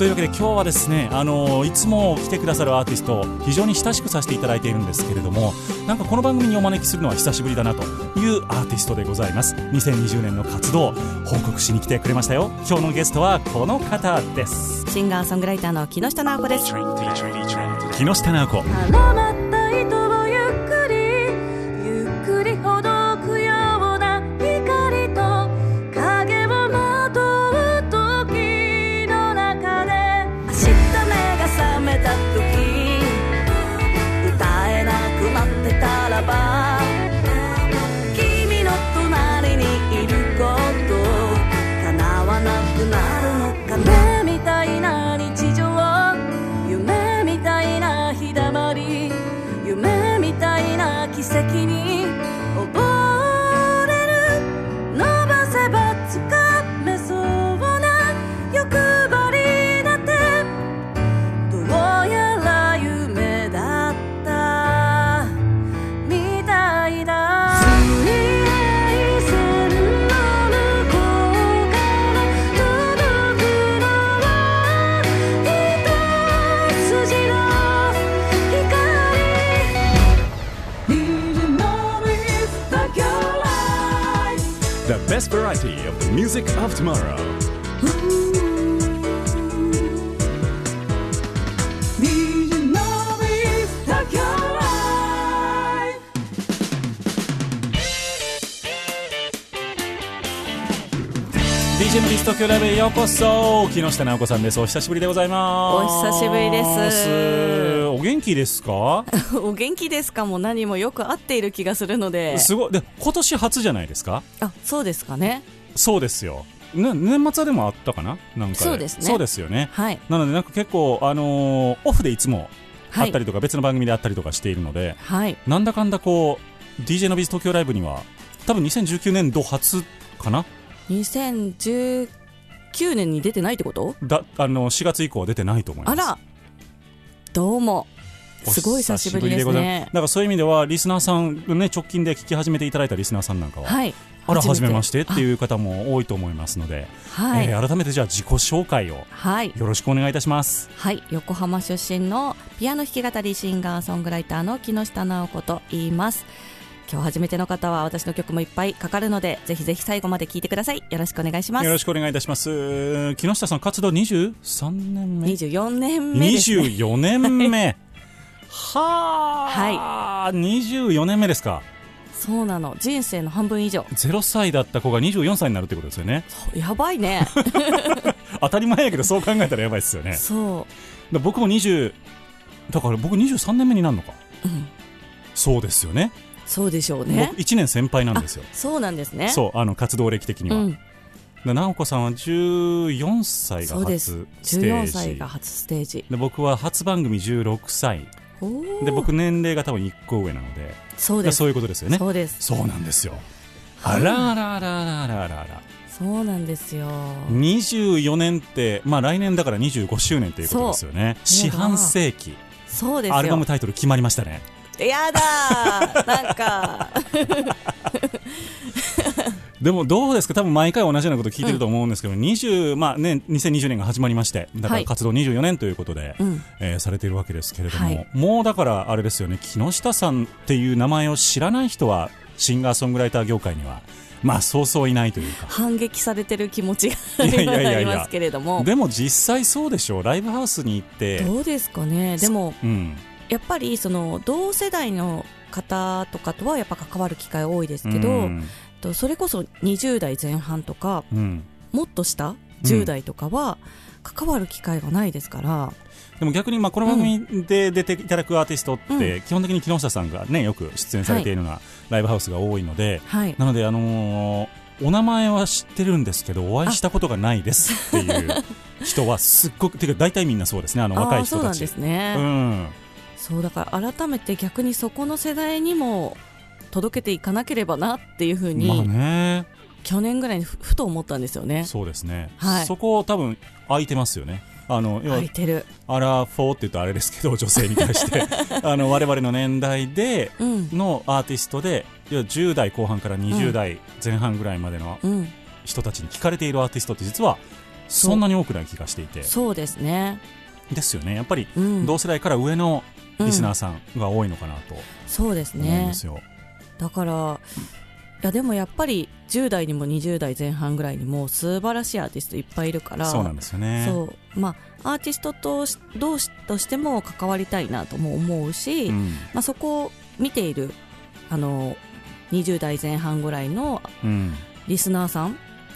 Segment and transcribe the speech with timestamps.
[0.00, 5.52] というわけで今日はですね、あのいつも来てくださるアーティスト非常に親しくさせていただいているんですけれども
[5.86, 7.82] なんかこの番組にお招きするのは久しぶりだなと
[8.18, 9.54] いうアーティストでございます。
[9.54, 10.92] 2020年の活動
[11.26, 12.50] 報告しに来てくれましたよ。
[12.66, 14.86] 今日のゲストはこの方です。
[14.90, 16.64] シンガーソングライターの木下直子です。
[16.64, 16.72] 木
[18.14, 19.59] 下直子
[85.20, 87.14] spare the music of tomorrow.
[101.78, 103.68] DJ のリスト協力へようこそ。
[103.72, 104.58] 木下直子さんです。
[104.58, 106.06] お久しぶりでございます。
[106.06, 107.69] お久しぶりです。
[107.92, 109.04] お元気ですか？
[109.42, 112.38] お元気ですかも何もよく合っている気がするので。
[112.38, 112.72] すごい。
[112.72, 114.22] で今年初じゃないですか？
[114.40, 115.42] あそうですかね。
[115.76, 118.18] そうですよ、ね、年末でもあったかな？
[118.36, 118.56] なんか。
[118.56, 119.04] そうですね。
[119.06, 119.68] そうですよね。
[119.72, 119.98] はい。
[120.08, 122.48] なのでなんか結構あのーオフでいつも
[122.92, 123.10] あはい。
[123.10, 125.36] ったりとか、別の番組であったりとかしているのではい。
[125.46, 126.38] なんだかんだこ
[126.78, 128.02] う DJ のビズ東京ライブには
[128.46, 129.84] 多分2019年度初
[130.18, 130.44] かな
[130.88, 132.08] ？2019
[132.94, 133.94] 年に出てないってこと？
[134.02, 136.02] だあの4月以降は出てないと思います。
[136.02, 136.18] あら
[137.32, 137.86] どうも。
[138.46, 138.60] おす。
[138.60, 139.86] ごい久しぶりですね。
[139.86, 143.94] だからそういう意味ではリスナーさん、ね、直近で聞き始めていただいたリスナーさんなんかは、はい
[144.26, 149.52] あら初めまししてっていう方も多いと思いますので、はい、えー改めてじゃあ自己紹介をはい。
[149.56, 150.70] よろしくお願いいたします。
[150.76, 156.24] はい、横浜出身のピアノ弾き語りシンガーソングライターの木下直子と言います
[156.92, 160.82] 今日初めての方は私の曲もいっぱいかかるのでぜひぜひ最後まで聴いてください。
[160.90, 161.64] よろしくお願いします。
[161.64, 163.14] よろしくお願いいたします。
[163.14, 167.76] 木下さん活動23年目24年目です、ね、24年目。
[168.50, 171.62] はあ、24年目ですか。
[172.12, 172.76] そうなの。
[172.80, 173.82] 人生の半分以上。
[173.92, 176.24] 0歳だった子が24歳になるってことですよね。
[176.54, 177.26] やばいね。
[178.40, 180.14] 当たり前やけどそう考えたらやばいですよね。
[180.14, 180.66] そ
[181.12, 181.94] だ僕も20
[182.70, 184.12] だから僕23年目になるのか。
[184.44, 184.66] う、うん、
[185.34, 186.10] そうですよね
[186.50, 187.28] そうでしょうね。
[187.30, 188.42] 僕1年先輩なんですよ。
[188.52, 189.28] そうなんですね。
[189.28, 190.78] そうあの活動歴的には、うん、
[191.44, 196.04] で直子さんは14歳が初ステー14ジ歳が初ステージ。
[196.10, 198.08] で僕は初番組16歳。
[198.84, 201.36] で僕年齢が多分1個上なのでそうです。
[201.38, 201.98] そういうことですよね。
[201.98, 202.36] そうです。
[202.40, 203.14] そうなんですよ。
[203.84, 204.00] あ。
[204.00, 205.62] らあらあらあらあらあら。
[205.88, 206.90] そうなんですよ。
[207.30, 211.16] 24年ってまあ来年だから25周年ということですよね。
[211.22, 212.34] 四半世紀。
[212.66, 213.16] そうですよ。
[213.16, 214.40] アルバムタイトル決まりましたね
[214.86, 216.06] やだー。
[216.24, 216.88] なんか。
[219.60, 220.32] でもどうですか？
[220.34, 224.84] 多分毎回同じようなこと聞いてると思うんですけど、20まあね、2020年が始まりましてだかはい。
[224.84, 226.42] ら活動24年ということで、うん。
[226.60, 228.06] えーされているわけですけれども、はい。
[228.14, 229.38] もうだからあれですよね。
[229.40, 233.82] 木下さんっていう名前を知らない人はシンガーソングライター業界には
[234.22, 235.44] まあそうそういないというか。
[235.50, 236.96] 反撃されてる気持ちが
[237.26, 237.76] いやいやいやいや。
[237.76, 238.64] ありますけれども。
[238.64, 240.02] でも実際そうでしょう。
[240.02, 242.16] ライブハウスに行ってどうですかね。
[242.16, 242.96] でもうん
[243.30, 248.44] やっぱりその同世代の方とかとはやっぱ関わる機会多いですけど、うん。
[248.80, 251.44] とそれこそ20代前半とかうん。
[251.72, 253.56] もっと下10代とかは
[254.02, 255.72] 関わる機会がないですから、
[256.18, 261.60] でも逆にまあこの番組で出ていただくアーティストって、う基本的に木下さんがねよく出演されているような
[261.90, 263.34] ライブハウスが多いので、はい。
[263.38, 268.42] なのであのーお名前は知ってるんですけどお会いしたことがないですっていう
[268.82, 270.80] 人はすっごくていうか大体みんなそうですね。
[270.80, 272.66] あの若いあーそうなん人たちですね、うん
[273.20, 276.16] そうだから改めて逆にそこの世代にも
[276.70, 279.46] 届けていかなければなっていうふうに、まあね。
[279.82, 281.64] 去年ぐらいにふふと思ったんですよね。
[281.64, 282.66] そうですね、はい。
[282.66, 283.38] そこ多分
[283.68, 284.42] 空いてますよね。
[284.68, 285.66] あの要は空いてる。
[285.86, 288.24] アラフォーって言うとあれですけど女性に対して。
[288.62, 290.68] あの我々の年代でうん。
[290.72, 295.28] のアーティストでいや10代後半から20代前半ぐらいまでのうん。
[295.64, 297.38] 人たちに聞かれているアーティストって実は
[297.88, 299.22] そんなに多くない気がしていて。
[299.22, 300.20] そうですね。
[300.72, 301.14] ですよね。
[301.14, 301.86] やっぱりうん。
[301.86, 302.84] 同世代から上の
[303.26, 304.76] リスナーうんさんが多いのかなと
[305.06, 305.86] そうですね。
[305.88, 306.20] ですよ、
[306.78, 307.40] だから
[308.22, 313.86] いやでもやっぱり10代にも20代前半ぐらいにも素晴らしいアーティストいっぱいいるからそうなんですよね。
[313.88, 314.40] そう。
[314.40, 319.10] まあアーティストとし同士としても関わりたいなとも思うし、うん。
[319.32, 320.74] まあ、そこを見ている
[321.30, 321.76] あの
[322.32, 324.34] 20代前半ぐらいのうん。
[324.68, 325.34] リスナーさんっ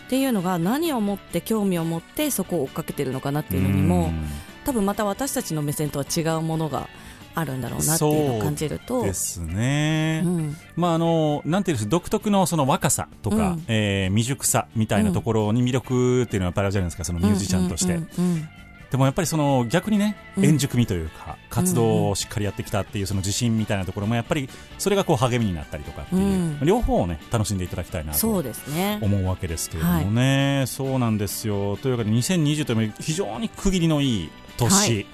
[0.08, 4.28] ていうのが何をもって興味を持ってそこを追っかけてるのかなっていうのにも、うん。
[4.64, 6.88] 多分また私たちの目線とは違うものが
[7.34, 9.02] あるんだろうなっていうのを感じると。
[9.02, 10.56] ですね、うん。
[10.76, 13.64] まああのなんていうんです独特のその若さとか、うん。
[13.68, 17.98] えー未熟さみたいなところに魅力っていうのはやっぱりあるじゃないですかそのミュージシャンとして、
[18.90, 20.44] でもやっぱりその逆にねうん。
[20.44, 24.48] 円熟味というか、活動をしっかりやってきたっていうその自信みたいなところもやっぱり
[24.78, 26.58] それがこう励みになったりとかっていう、うん。
[26.62, 28.42] 両方をね楽しんでいただきたいなと思
[29.18, 31.76] うわけですけれどもね、そうなんですよ。
[31.78, 35.06] というわけで2020というのは非常に区切りのいい年、はい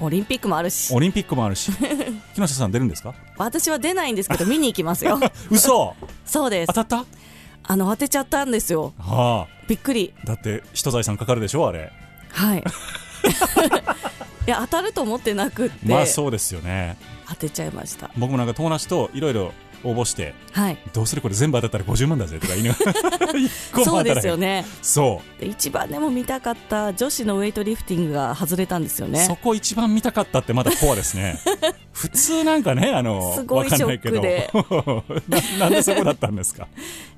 [0.00, 0.94] オリンピックもあるし。
[0.94, 1.72] オリンピックもあるし。
[2.34, 3.14] 木下さん出るんですか？
[3.36, 5.18] 私は出ないんですけど見に行きますよ。
[5.50, 5.94] 嘘！
[6.24, 6.68] そうです。
[6.68, 7.04] 当たった？
[7.70, 8.92] あの当てちゃったんですよ。
[8.98, 10.14] はびっくり。
[10.24, 11.92] あだって人財産かかるでしょあれ。
[12.30, 12.64] はい。
[14.46, 16.96] いや当たると思ってなくって、まあそうですよね。
[17.28, 18.10] 当てちゃいました。
[18.16, 19.52] 僕もなんか友達といろいろ
[19.84, 20.78] 応募してはい。
[20.92, 22.94] どうするこれ全部当たったら50万だぜとか言いながら
[23.84, 24.64] そうですよね。
[24.82, 25.40] そう。
[25.40, 29.24] で一番でも見たかった女子のウェイトリフティングが外れたんですよね。
[29.24, 31.38] そこ一番見たかったってまだコアですね。
[31.92, 34.22] 普通なんかねあのすごいわかんないけど。
[34.22, 36.66] ショな なんでそこだったんですか？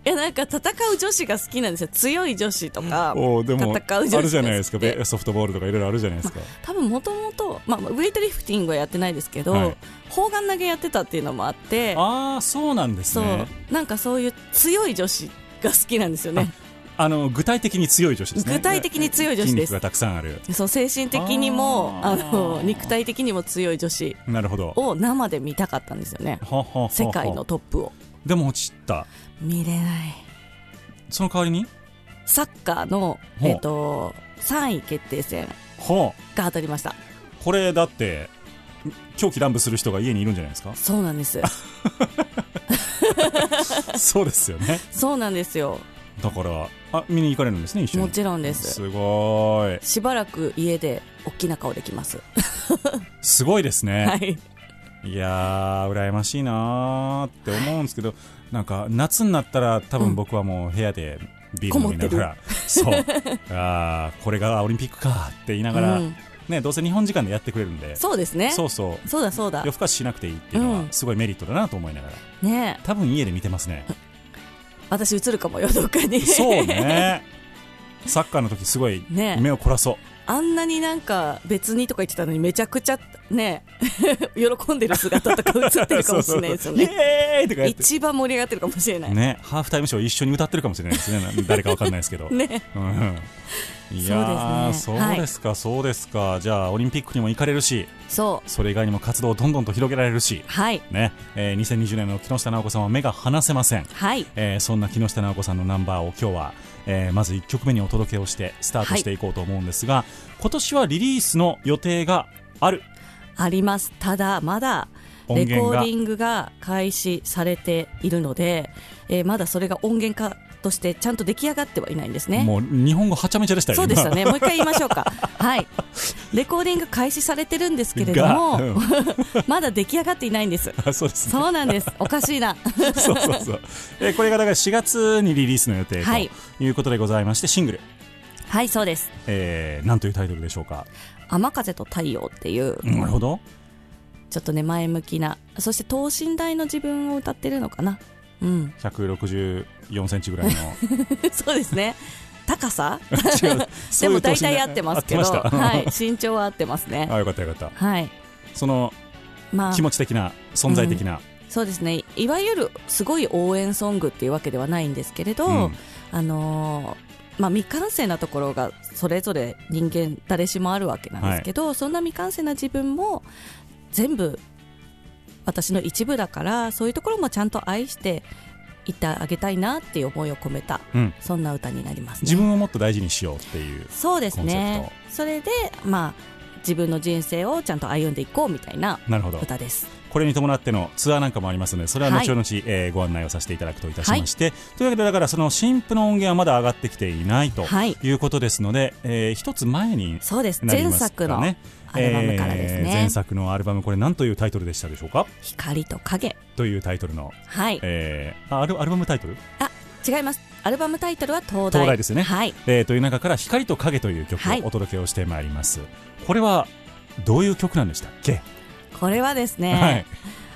[0.05, 1.89] いやなんか戦う女子が好きなんですよ。
[1.93, 4.79] 強い女子とかおーでも戦う女子あるじゃないですか。
[5.05, 9.77] ソフトボールとかいろいろあるじゃないですか、多分もともとまあウェイトリフティングはやってないですけど、はい
[10.11, 13.25] 砲丸投げやってたっていうのもあってああそうなんですそう。
[13.25, 15.31] ねなんかそういう強い女子
[15.63, 16.53] が好きなんですよね。
[16.97, 18.53] あの具体的に強い女子ですね。
[18.53, 19.73] 具体的に強い女子です。
[19.73, 20.41] がたくさんある。
[20.53, 24.75] そう精神的にもあの肉体的にも強い女子なるほど。
[24.77, 26.41] を生で見たかったんですよね。
[26.91, 27.93] 世界のトップを。
[28.27, 29.07] でも落ちた。
[29.41, 29.87] 見れない。
[31.09, 31.67] その代わりに？
[32.27, 35.49] サッカーの、えっと3位決定戦
[35.79, 36.95] はあが当たりました。
[37.43, 38.29] これだって
[39.17, 40.75] 狂気乱舞する人が家にいるんじゃないですか？
[40.75, 41.41] そうなんです。
[43.97, 44.81] そうですよね。
[44.91, 45.79] そうなんですよ。
[46.23, 48.05] だからあ見に行かれるんですね一緒に。
[48.07, 48.75] もちろんです。
[48.75, 49.85] すごい。
[49.85, 52.21] しばらく家で大きな顔できます。
[53.23, 54.39] すごいですね、はい。
[55.05, 58.15] い、やー羨ましいなーって思うんですけど
[58.53, 61.19] なんか夏になったら多分僕はもう部屋で
[61.59, 62.95] ビール飲みながら、そう。
[63.51, 66.17] あーこれがオリンピックかって言いながら、うん
[66.51, 67.97] ね、どうせ日本時間でやってくれるんで。
[67.97, 68.51] そうですね。
[68.51, 69.09] そうそう。
[69.09, 69.61] そうだそうだ。
[69.61, 70.89] 夜更かししなくていいっていうのはうん。
[70.91, 72.77] すごいメリットだなと思いながら、ね。
[72.79, 73.87] え多分家で見てますね。
[74.91, 76.21] 私映るかもよどっかに。
[76.21, 77.23] そうね。
[78.07, 79.39] サッカーの時すごいね。
[79.41, 79.97] 目を凝らそう
[80.31, 82.99] あんなになんか別にとか言ってたのにめちゃくちゃ
[83.31, 83.65] ね
[84.35, 89.11] 喜んでる姿とか映ってるかもしれないですよそうそう一番盛り上がってるかもしれない。
[89.11, 91.21] ねねハーフタイムショー一緒に歌ってるかもしれないですね。
[91.47, 95.01] 誰かわかんないですけど、 うん、いやーそうですね。
[95.01, 96.39] そうですか、そうですか。
[96.41, 98.51] じゃあオリンピックにも行かれるしそう。
[98.51, 100.83] それ以外にも活動をどんどんと広げられるしはい。
[100.91, 103.87] ね、えー2020年の木下直子さんは目が離せません。
[103.93, 104.27] はい。
[104.37, 106.53] えーそんな木下直子さんのナンバーを今日は、
[106.87, 110.05] えーまず1曲目にお届けをしてスタートしていこうと思うんですが、
[110.41, 112.27] 今年はリリースの予定が
[112.61, 112.83] ある？
[113.37, 113.93] あります。
[113.99, 114.89] ただまだ
[115.29, 118.71] レコーディングが開始されているので、
[119.09, 122.45] えーまだそれが音源化としてちゃんと出来上がってはいないんですね。
[122.45, 124.25] もう日本語はちゃめちゃでしたよそうでした今ね。
[124.25, 125.05] もう一回言いましょうか。
[125.39, 125.67] はい。
[126.33, 128.77] レコーディング開始されてるんですけれどがもうん。
[129.47, 130.73] まだ出来上がっていないんです。
[130.85, 131.33] あそうですね。
[131.33, 131.91] そうなんです。
[131.99, 132.57] おかしいな。
[132.95, 133.61] そうそうそう、
[134.01, 136.31] えーこれがだから4月にリリースの予定はい。
[136.59, 137.81] ということでございましてシングル、
[138.49, 139.11] はいそうです。
[139.27, 140.87] えー、なんというタイトルでしょうか、
[141.31, 143.41] 「雨風と太陽」っていう、なるほど。
[144.31, 147.99] ちょっとね前向きなそして等身大の自分を歌ってるのかな。
[148.43, 148.73] うん
[149.91, 150.53] 164センチぐらいの。
[151.33, 151.95] そうですね。
[152.47, 153.01] 高さ？
[154.01, 155.23] でも大体合ってますけど。
[155.23, 155.87] はい。
[155.87, 157.09] 身長は合ってますね。
[157.11, 157.71] あよかったよかった。
[157.75, 158.11] はい。
[158.55, 158.93] その
[159.53, 159.75] まあ。
[159.75, 162.05] 気持ち的な存在的な、そうですね。
[162.17, 165.77] いわゆるすごい応援ソングっていうわけではないんですけれど、うん。
[166.13, 173.23] あのーまあ、未完成なところがそれぞれ人間誰しもあるわけなんですけど、そんな未完成な自分も
[173.93, 174.39] 全部
[175.47, 178.23] 私の一部だからそういうところもちゃんと愛して
[178.87, 181.15] いってあげたいなっていう思いを込めたうん。
[181.21, 182.21] そんな歌になりますね。
[182.31, 184.91] 自分をもっと大事にしようっていうそうですね。
[185.11, 185.51] それで、
[185.85, 186.15] まあ、
[186.59, 189.39] 自分の人生をちゃんと歩んでいこうみたいななるほど。
[189.39, 189.87] 歌です。
[190.11, 197.97] これに伴ってのツアーなんかもありますのでそれは後々、えーご案内をさせていただくといたしまして、というわけでだからその新譜の音源はまだ上がってきていないとはい。
[198.03, 201.45] いうことですので、えー一つ前にそうですなり前作のます。
[201.45, 201.57] からね
[201.93, 202.81] アルバムからですね。
[202.81, 205.27] えー前作のアルバムこれ何というタイトルでしたでしょうか？
[205.43, 206.37] 光と影。
[206.57, 207.79] というタイトルの、はい。
[207.83, 209.71] えーあアルアルバムタイトル、あ
[210.07, 210.41] 違います。
[210.63, 211.71] アルバムタイトルは東大。
[211.73, 212.23] 東大ですね。
[212.23, 212.55] はい。
[212.67, 214.63] えーという中から「光と影」という曲はい。
[214.63, 215.81] をお届けをしてまいります、
[216.27, 216.67] これは
[217.25, 218.41] どういう曲なんでしたっけ、
[218.99, 220.07] これはですね、はい。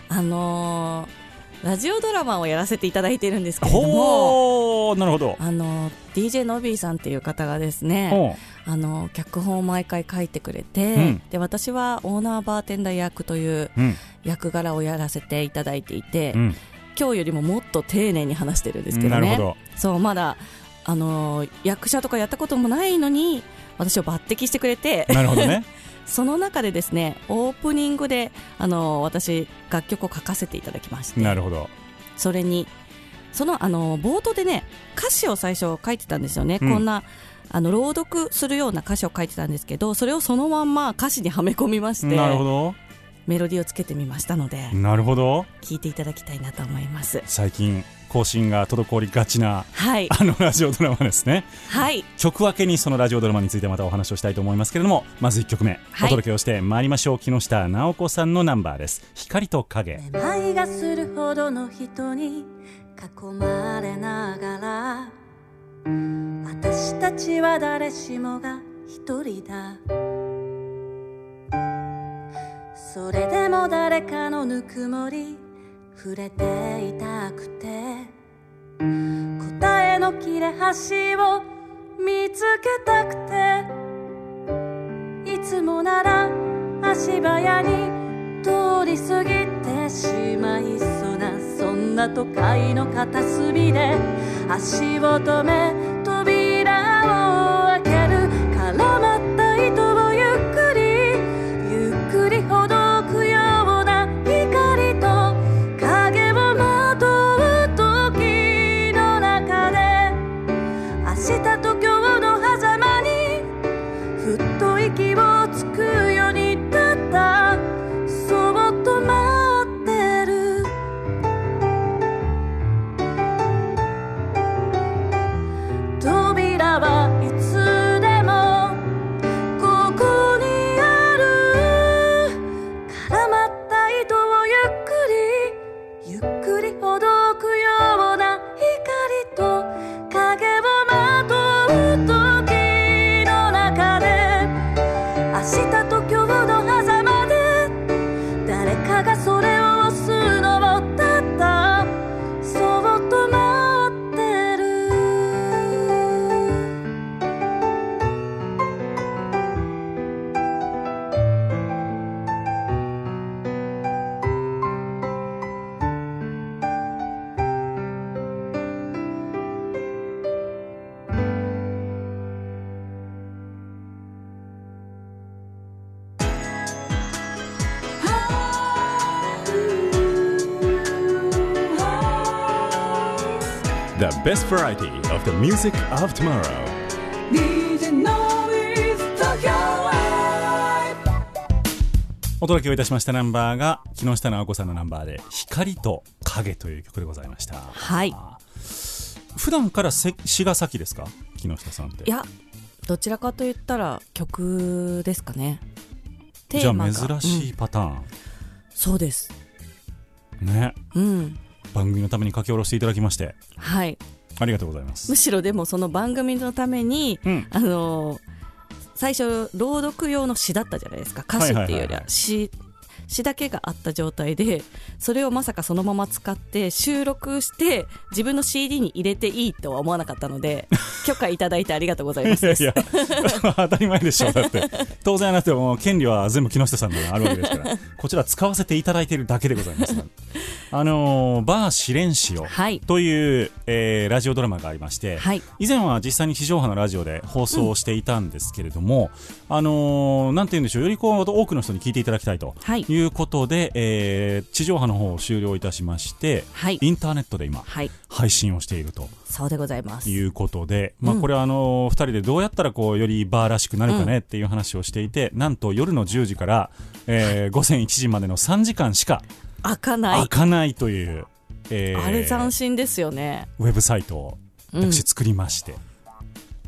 [0.08, 1.24] あのー
[1.66, 4.94] ラジオドラマをやらせていただいているんですけれども。
[4.96, 5.36] なるほど。
[5.40, 11.22] あのー DJ のびーさんっていう方がですねほあのー脚本を毎回書いてくれて、うん。
[11.30, 13.70] で私はオーナーバーテンダー役という
[14.22, 16.54] 役柄をやらせていただいていて、うん。
[16.98, 19.20] 今日よりももっと丁寧に話してるんですけどね。
[19.20, 19.56] なるほど。
[19.76, 20.36] そうまだ
[20.84, 23.42] あのー役者とかやったこともないのに
[23.78, 25.64] 私を抜擢してくれてなるほどね。
[26.06, 31.20] その中でですねオープニングであの私楽曲を書かせていただきまして。
[31.20, 31.68] なるほど。
[32.16, 32.66] それに
[33.32, 34.64] そのあの冒頭でね
[34.96, 36.72] 歌詞を最初書いてたんですよね、うん。
[36.72, 37.02] こんな
[37.50, 42.74] あの朗読するような歌詞を書いてたんですけどそれをそのまんま歌詞にはめ込みましてなるほど。
[43.26, 45.46] メロディーをつけてみましたのでなるほど。
[45.62, 47.22] 聴いていただきたいなと思います。
[47.26, 50.08] 最近更新が滞りがちなはい。
[50.10, 51.44] あのラジオドラマですね。
[51.68, 52.04] はい。
[52.16, 56.06] 曲分けにそのラジオドラマについてまたお話をしたいと思いまれどもまず1曲目、はい。
[56.06, 57.18] お届けをしてまいりましょう。
[57.18, 59.10] 木下直子さんのナンバーです。
[59.14, 59.98] 光と影。
[60.12, 62.44] めまいがするほどの人に
[62.96, 65.23] 囲まれながら
[65.84, 69.76] 私たちは誰しもが一人だ。
[72.74, 75.36] それでも誰かのぬくもり
[75.96, 77.66] 触れていたくて。
[78.78, 81.42] 答えの切れ端を
[81.98, 83.64] 見つけたくて。
[85.34, 86.30] いつもなら
[86.82, 88.03] 足早に
[88.44, 89.30] 通り過ぎ
[89.64, 93.96] てしまいそうなそんな都会の片隅で
[94.50, 95.72] 足を止め
[96.04, 99.33] 扉を開ける絡まって
[184.44, 186.42] Best variety of the music of tomorrow」
[192.40, 197.56] お届けをいたしましたナンバーが木下直子さんのナンバーで「光と影」という曲でございました。
[197.56, 198.14] はい。
[199.36, 201.06] 普段からせ詩が先ですか？
[201.38, 202.04] 木下さんって。
[202.04, 202.22] いや
[202.86, 205.58] どちらかと言ったら曲ですかね。
[206.50, 207.04] テじゃーマが。
[207.16, 208.04] あ珍しうんいパターン、
[208.74, 209.30] そうです。
[210.42, 210.74] ね。
[210.94, 211.38] うん。
[211.72, 213.34] 番組のために書き下ろしていただきまして。
[213.56, 213.96] はい
[214.38, 215.10] ありがとうございます。
[215.10, 217.46] むしろでもその番組のために、うん。
[217.50, 218.18] あのー
[218.96, 221.24] 最初朗読用の詩だったじゃないですか。
[221.28, 222.50] 歌詞っていうよりは詩
[223.06, 224.62] 詞だけがあった状態で
[224.98, 230.68] それをまさかそのまま使って収録して自分の CD に入れていいとは思わなかったので
[231.06, 232.74] 許可いただいてありがとうございますいやいや
[233.56, 234.62] 当たり前でしょだって。
[235.04, 239.94] 当然あなたも権利は全部木下さんにあるわけですからこちら使わせていただいているだけでございます。
[240.70, 242.80] あのーバー試練しよはい。
[242.80, 245.42] という、えーラジオドラマがありまして、はい。
[245.58, 249.10] 以前は実際に地上波のラジオで放送をしていたんですけれども、
[249.48, 256.78] あのーなんて言うんでしょうよりこう多くの人に聞いていただきたいとはいいうことで、えー地上波の方を終了いたしまして、はい。
[256.80, 257.90] インターネットで今はい。
[258.08, 259.08] 配信をしていると。
[259.28, 260.08] そうでございます。
[260.10, 266.70] いうことで、まあ、うんこれはあの2人でどうやったらこうよりバーらしくなるかねっていう話をしていて、なんと夜の10時から、
[267.06, 269.22] えー午前1時までの3時間しか
[269.62, 271.26] 開かない、開かないという、
[271.70, 273.48] えーあれ斬新ですよね。
[273.58, 274.38] ウェブサイトを
[274.72, 274.92] うん。
[274.92, 275.74] 私作りまして、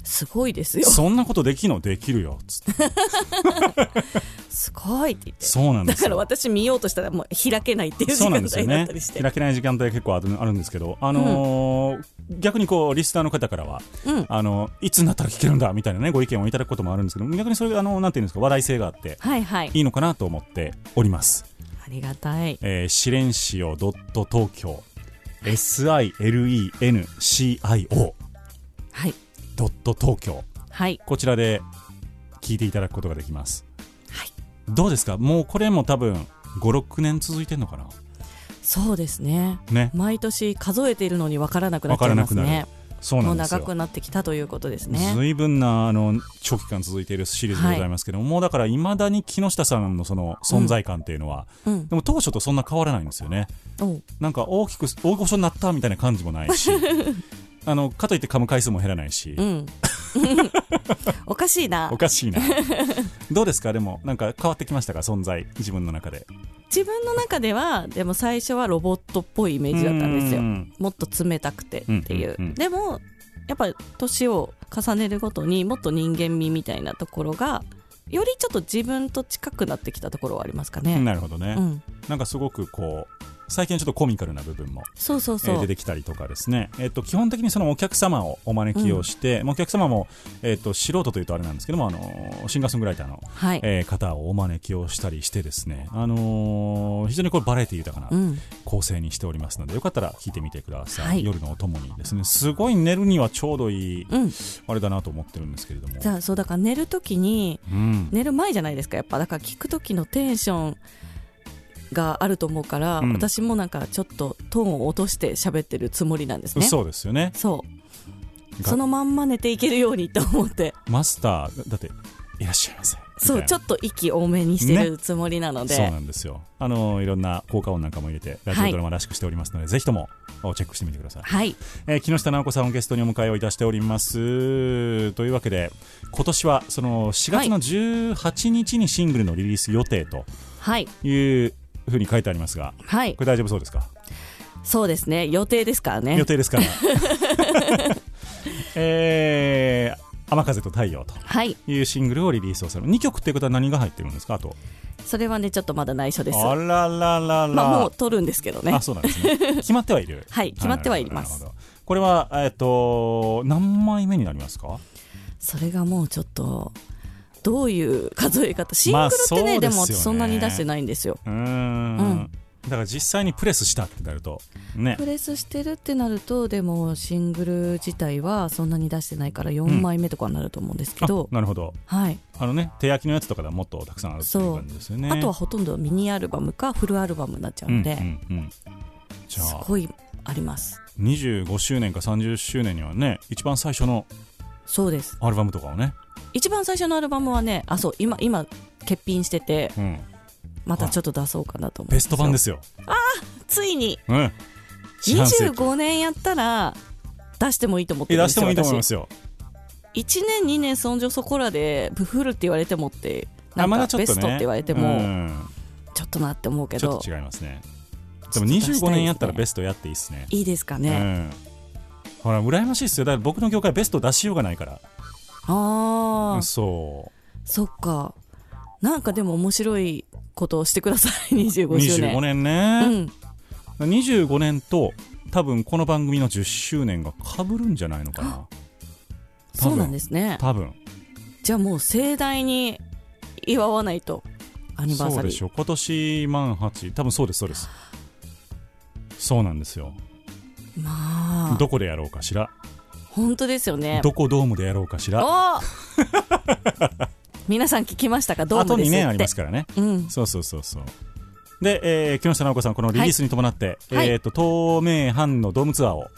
[0.04, 0.86] すごいですよ。
[0.88, 1.80] そんなことできんの？
[1.80, 2.82] できるよつって
[4.56, 5.44] すごいって言って。
[5.44, 5.96] そうなんですよ。
[5.96, 9.20] だから私見ようとしたらもう開けないっていう時間帯だったりして。
[9.20, 14.26] 開けない時間帯結構あるんですけど、あのー逆にこうリスナーの方からは、うん。
[14.28, 19.70] あのいつになったら聞けるんだみたいなねご意見をいただくこともあるんですけど逆にそれがあのなんていうんですか話題性があってはいはい。
[19.72, 21.44] いいのかなと思っております。
[21.86, 22.58] ありがたい。
[22.62, 23.94] えー、シレンシオ東
[24.54, 24.82] 京
[25.44, 26.24] SILENCIO
[28.92, 29.14] はい。
[29.54, 30.42] ドット東京。
[30.70, 30.98] はい。
[31.04, 31.60] こちらで
[32.40, 33.65] 聞いていただくことができます。
[34.68, 35.16] はいどうですか？
[35.16, 36.26] もうこれも多分
[36.60, 37.86] 56年続いてんのかな？
[38.62, 39.58] そうですね。
[39.70, 39.90] ね。
[39.94, 42.66] 毎年数えているのに分からなくなっちゃいますね。
[43.00, 43.58] そうなんですよ。
[43.60, 45.12] 長くなってきたということですね。
[45.14, 51.86] ずいぶんなあの長期間続いているシリーズでございますけども、もうだからいまだに木下さんのその存在感っていうのは、うん。
[51.86, 53.46] でも当初とそんな変わらないんですよね。
[54.18, 56.70] なんか大きく大御所になったみたいな感じもないし
[57.66, 59.66] あのかといって噛む回数も減らないし、うん
[61.26, 61.90] おかしいな。
[61.92, 62.40] おかしいな。
[63.30, 63.72] どうですか？
[63.72, 65.00] でもなんか変わってきましたか？
[65.00, 65.46] 存在。
[65.58, 66.26] 自分の中で。
[66.66, 70.40] 自分の中ではでも最初はロボットっぽいイメージだったんですよ。
[70.40, 70.72] うん。
[70.78, 72.54] もっと冷たくてっていう,、うんうんうん。
[72.54, 73.00] でも
[73.48, 77.62] やっぱり年を重ねるごとにもっと人間味みたいなところが
[78.10, 90.06] よりちょっと自分と近くなってきたところはありますかね、なるほどね、うん、なんかすごくこう最近ちょっとコミカルな部分もそうそうそう、えー出てきたりとかですね、えっと基本的にそのお客様をお招きをして、まあお客様も、
[90.42, 101.24] えっと素人というとあれなんですけども、あのシンガーソングライターの、はい、えー方をお招きをしたりしてですね、あのー非常にこれバラエティ豊かなうん、構成にしておりますので、よかったら聞いてみてください、はい。
[101.24, 102.24] 夜のお供にですね。
[102.24, 104.30] すごい寝るにはちょうどいい、うん、
[104.66, 105.98] あれだなと思ってるんですけれども。
[105.98, 108.08] じゃあそうだから寝るときにうん。
[108.12, 108.96] 寝る前じゃないですか。
[108.96, 110.76] やっぱだから聞く時のテンション
[111.92, 113.12] があると思うから、うん。
[113.12, 116.66] 私もなんかちょっとトーンを落として喋ってるつもりなんですね。
[116.66, 117.32] そうですよね。
[117.34, 117.64] そ
[118.58, 118.62] う。
[118.62, 120.74] がそのまんま寝ていけるようにと思って。
[120.88, 121.90] マスターだって
[122.38, 122.96] いらっしゃいませ。
[123.18, 126.42] そうちょっっと息多めにしてるつもりなので、そうなんですよ。
[126.58, 130.10] あのいろんな効果音なんかも入れてラジオドラマらしくしておりますので、ぜひとも
[130.54, 131.22] チェックしてみてください。
[131.22, 131.56] はい。
[131.86, 135.12] えー木下直子さんをゲストにお迎えをいたしております。
[135.12, 135.72] というわけで
[136.12, 140.26] 今年はその4月の18日にシングルのリリース予定と
[140.60, 140.86] はい。
[141.02, 141.54] いう
[141.90, 143.14] ふうに書いてありますがはい。
[143.14, 143.88] これ大丈夫そうですか、
[144.64, 145.28] そうですね。
[145.28, 146.16] 予定ですからね。
[146.18, 146.64] 予定ですから。
[148.74, 151.56] えー雨風と太陽とはい。
[151.68, 152.86] いうシングルをリリースをする。
[152.88, 154.34] 2曲っていうことは何が入ってるんですか？
[154.34, 154.56] あと。
[155.04, 156.38] それはねちょっとまだ内緒です。
[156.38, 158.72] あらららら、まあもう撮るんですけどね。
[158.72, 159.38] あそうなんですね。
[159.58, 160.26] 決まってはいる。
[160.30, 161.46] はい決まってはいます。
[161.84, 164.80] これは、えっと何枚目になりますか？
[165.38, 166.72] それがもうちょっと
[167.46, 171.16] どういう数え方シングルってね,、でもそんなに出してないんですよ。
[171.24, 171.36] うーん。
[171.36, 172.30] うん。
[172.64, 174.42] だから実際にプレスしたってなると
[174.74, 174.96] ね。
[174.98, 181.72] プレスしてるってなるとでもシングル自体はそんなに出してないから4枚目とかになると思うんですけど、あなるほど。
[181.84, 185.08] はい、あのね手焼きのやつとかではもっとたくさんあるっていう感じですよね。
[185.08, 188.50] あとはほとんどミニアルバムかフルアルバムになっちゃううんので、うんうん
[189.28, 189.46] じゃあ。
[189.46, 189.88] すごい
[190.24, 190.82] あります。
[190.98, 194.04] 25周年か30周年にはね一番最初の
[194.66, 195.16] そうです。
[195.20, 195.94] アルバムとかをね、
[196.36, 198.46] 一番最初のアルバムはねあそう今今
[198.80, 199.98] 欠品しててうん、
[200.64, 202.60] またちょっと出そうかなと思うんベスト版ですすよ、よ
[203.48, 203.98] ついに。
[204.08, 204.32] うん、
[205.02, 206.74] 四半世紀25年やったら
[207.38, 209.08] 出してもいいと思って出してもいいと思いま私すよ。
[209.94, 215.48] 1年2年そんじょそこらでブフルって言われてもってなんかベストって言われてうもん。
[215.94, 216.88] ちょっとなって思うけど。
[216.88, 217.62] ちょっと違いますね。
[217.62, 218.88] でもちょっと出したいですね。
[218.88, 220.26] 25年やったらベストやっていいっすね。
[220.30, 221.30] いいですかね、うん。
[222.22, 223.06] ほら羨ましいっすよ。
[223.06, 224.80] だから僕の業界ベスト出しようがないから
[225.46, 227.12] ああそ
[227.44, 228.14] そっか。
[228.80, 230.04] なんかでも面白い
[230.34, 232.14] ことをしてください 25う周年。
[232.14, 233.10] 25年ね、
[233.78, 234.92] うん、25年と
[235.30, 238.46] 多分この番組の10周年が被るんじゃないのかな。
[239.54, 240.36] そうなんですね。
[240.40, 240.74] 多分。
[241.42, 242.80] じゃあもう盛大に
[243.46, 244.22] 祝わないと
[244.76, 245.14] アニバーサリー。
[245.14, 245.50] そうでしょう。
[245.54, 247.68] 今年満8多分そうですそうです。
[249.18, 249.94] そうなんですよ。
[250.76, 251.56] まあ。
[251.58, 252.50] どこでやろうかしら
[253.16, 254.00] 本当ですよね。
[254.04, 255.24] どこドームでやろうかしら。
[255.26, 255.58] お
[257.48, 258.44] 皆さん聞きましたか？
[258.44, 259.66] ドームですって後にねありますからね。
[259.76, 260.10] うん。
[260.10, 260.82] そうそうそうそう。
[261.62, 261.80] で、
[262.12, 264.08] えー木下直子さんこのリリースに伴って、はい。
[264.10, 266.08] えっ、と東名阪のドームツアーを